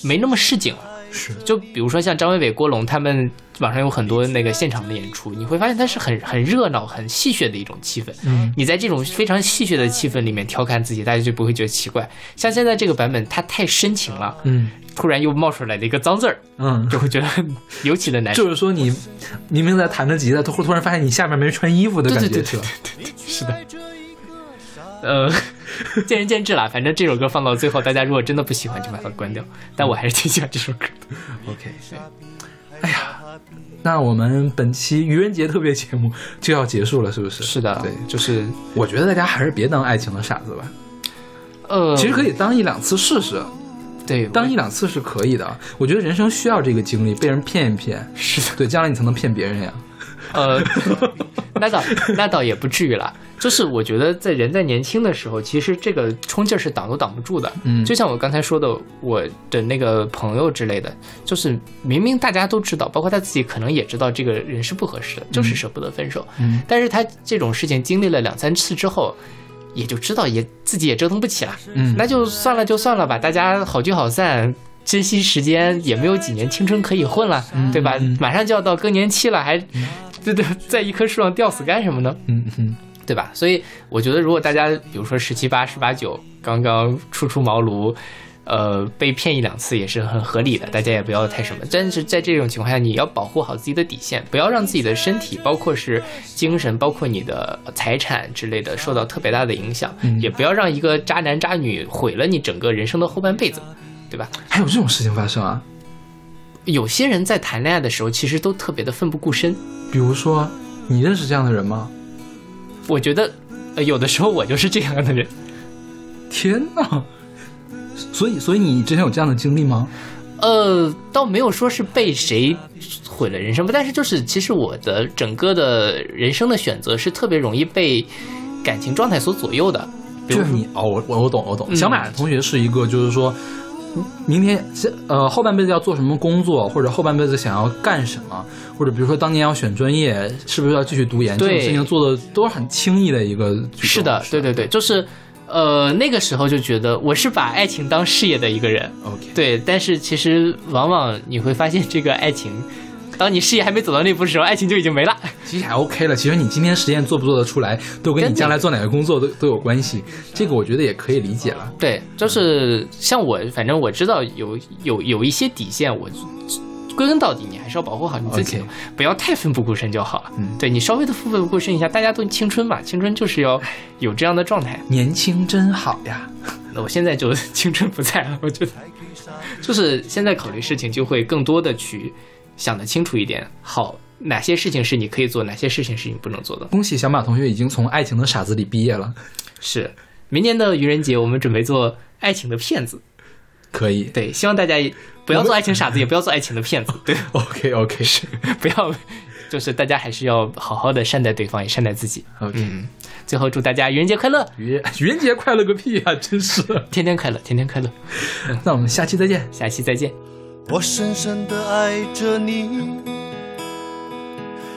[0.02, 0.80] 没那么市井了。
[1.14, 8.10] 是就比如说像张伟伟、郭龙他们网上有很多那个现场的演出，你会发现它是很很热闹、很戏谑的一种气氛。
[8.24, 12.08] 嗯，你在这种非常戏谑的气氛里面调侃自己，大家就不会觉得奇怪。
[12.34, 17.26] 像现在这个版本，它太深情了，嗯突然又冒出来了一个脏字儿，嗯，就会觉得
[17.84, 18.44] 尤其的难受。
[18.44, 18.94] 就是说你
[19.48, 22.60] 明明在弹着吉他，突突然发现你下面没穿衣服的对感觉，对对
[23.04, 23.12] 对？
[23.26, 23.60] 是的，
[25.02, 25.30] 呃，
[26.06, 26.68] 见仁见智啦。
[26.68, 29.44] 反正这首歌放到最后，大家如果真的不喜欢，就把它关掉。
[29.76, 31.16] 但我还是挺喜欢这首歌的。
[31.46, 31.70] OK，
[32.80, 33.18] 哎呀，
[33.82, 36.10] 那我们本期愚人节特别节目
[36.40, 37.42] 就要结束了，是不是？
[37.42, 40.64] 是的，对，就是我觉得大家还是别当爱情的傻子吧，
[41.68, 43.42] 呃，其实可以当一两次试试，
[44.06, 45.58] 对当一两次是可以的。
[45.78, 48.56] 我觉得人生需要这个经历，被人骗一骗，是的。
[48.56, 49.72] 对，将来你才能骗别人呀。
[50.34, 50.62] 呃，
[51.54, 51.82] 那倒
[52.16, 53.12] 那倒也不至于啦。
[53.38, 57.52] 就是我觉得在人在年轻的时候，其实这个冲劲儿是挡都挡不住的。
[57.64, 60.94] 嗯就像我刚才说的，我的那个朋友之类的，
[61.24, 66.26] 就是明明大家都知道，包括他自己可能也知道这个人是不合适的，就是舍不得分手。
[66.38, 69.14] 嗯但是他这种事情经历了两三次之后，
[69.74, 74.54] 也就知道也自己也折腾不起了，嗯，那就算了就算了吧，大家好聚好散。
[74.84, 77.96] 珍惜时间，也没有几年青春可以混了，对吧？
[78.00, 79.56] 嗯马上就要到更年期了，还
[80.24, 82.16] 对对，在一棵树上吊死干什么呢？
[82.26, 83.30] 嗯嗯对吧？
[83.34, 87.94] 所以我觉得，如果大家比如说十七八、十八九刚刚初出茅庐，
[88.44, 91.64] 呃，被骗一两次也是很合理的，大家也不要太什么。
[91.70, 103.60] 但是在这种情况下，你要保护好自己的底线，不要让自己的身体，包括是精神，包括你的财产之类的受到特别大的影响，嗯也不要让一个渣男渣女毁了你整个人生的后半辈子，
[104.08, 104.28] 对吧？
[104.48, 105.60] 还有这种事情发生啊？
[106.64, 109.54] 有些人在谈恋爱的时候，其实都特别的奋不顾身。
[109.90, 110.48] 比如说，
[110.88, 111.88] 你认识这样的人吗？
[112.86, 113.30] 我觉得，
[113.76, 115.26] 呃，有的时候我就是这样的人。
[116.30, 117.02] 天哪！
[118.12, 119.86] 所以，所以你之前有这样的经历吗？
[120.40, 122.56] 呃，倒没有说是被谁
[123.06, 128.04] 毁了人生吧，但是就是其实我的整个的人生的选择是特别容易被
[128.64, 129.88] 感情状态所左右的。
[130.28, 131.66] 就是你哦，我我我懂我懂。
[131.70, 133.71] 嗯小马同学是一个，就是说，嗯
[134.26, 134.64] 明天
[135.08, 138.44] 呃后半辈子要做什么工作，或者后半辈子想要干什么，
[138.78, 143.54] 或者比如说当年要选专业，是不是要继续读研，这对种事情做的都是很轻易的一个。
[143.78, 145.06] 是的，对对对，就是
[145.46, 152.50] 呃那个时候就觉得我是把爱情当事业的一个人，，OK，对，但是其实往往你会发现，这个爱情，
[153.22, 155.16] 当你事业还没走到那步的时候，爱情就已经没了。
[155.46, 156.16] 其实还 OK 了。
[156.16, 160.02] 其实你今天实验做不做得出来，都跟你将来做哪个工作都都有关系。
[160.34, 161.72] 这个我觉得也可以理解了。
[161.78, 166.10] 对，就是像我，反正我知道有有有一些底线，我
[166.96, 168.58] 归根到底，你还是要保护好你自己
[168.96, 170.32] 不要太奋不顾身就好了。
[170.36, 173.60] 嗯对你稍微的奋不顾身一下，大家都青春嘛，青春就是要
[174.00, 174.78] 有这样的状态。
[174.88, 176.28] 年轻真好呀！
[176.74, 178.72] 那我现在就 青春不在了，我觉得，
[179.60, 182.12] 就是现在考虑事情就会更多的去
[182.56, 183.46] 想得清楚一点。
[183.62, 186.66] 好，哪些事情是你可以做，哪些事情是你不能做的。
[186.66, 189.12] 恭喜小马同学已经从爱情的傻子里毕业了，
[189.60, 189.94] 是，
[190.28, 193.00] 明年的愚人节我们准备做爱情的骗子。
[193.70, 194.04] 可以。
[194.04, 194.76] 对，希望大家
[195.24, 196.92] 不要做爱情傻子，也不要做爱情的骗子。
[197.06, 198.26] 对，OK OK 是
[198.60, 198.94] 不要，
[199.48, 202.22] 就是大家还是要好好的善待对方，也善待自己。
[202.38, 202.52] OK。
[202.56, 202.86] 嗯，
[203.26, 206.14] 最后祝大家愚人节快乐，愚愚人节快乐个屁啊！
[206.16, 206.62] 真是。
[206.90, 207.90] 天天快乐，天天快乐。
[208.62, 209.48] 那我们下期再见。
[209.50, 210.12] 下期再见。
[210.68, 212.98] 我深深的爱着你，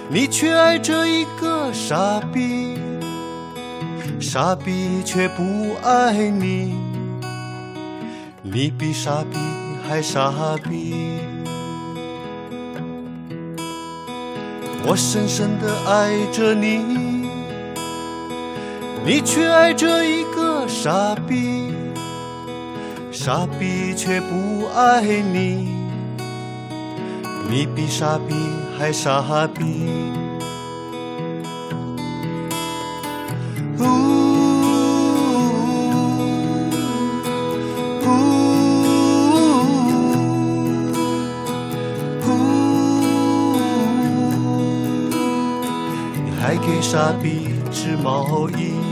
[0.10, 2.78] 你却爱着一个傻逼，
[4.20, 6.76] 傻逼却不爱你，
[8.42, 9.38] 你比傻逼
[9.88, 10.34] 还傻
[10.68, 10.94] 逼。
[14.88, 16.78] 我深深的爱着你，
[19.06, 21.72] 你却爱着一个傻逼。
[23.16, 25.70] 傻逼却不爱你，
[27.50, 28.36] 你比傻逼
[28.78, 29.88] 还傻逼。
[33.80, 33.88] 呜呜
[42.26, 42.30] 呜，
[46.26, 48.85] 你还给傻逼织毛衣。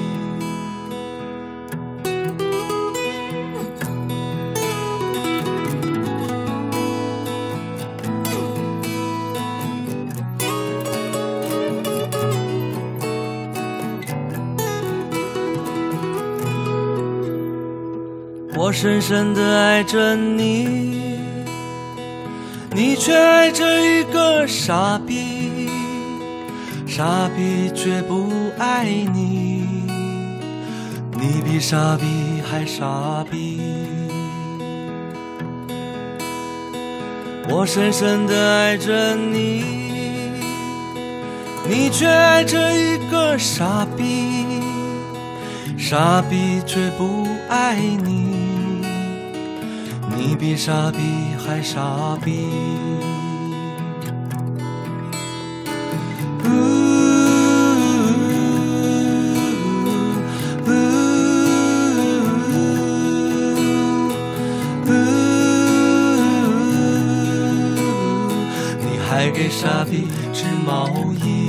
[18.84, 20.99] 深深的爱着你，
[22.76, 25.69] 你却爱着一个傻逼，
[26.85, 28.30] 傻逼却不
[28.60, 29.65] 爱你，
[31.14, 33.61] 你比傻逼还傻逼。
[37.47, 39.64] 我深深的爱着你，
[41.69, 44.34] 你却爱着一个傻逼。
[45.77, 48.23] 傻逼却不爱你，你
[50.44, 50.98] 比傻逼
[51.40, 52.49] 还傻逼。
[56.44, 56.49] 呜
[60.68, 60.70] 呜
[64.86, 64.90] 呜
[68.82, 70.90] 你还给傻逼织毛
[71.24, 71.43] 衣。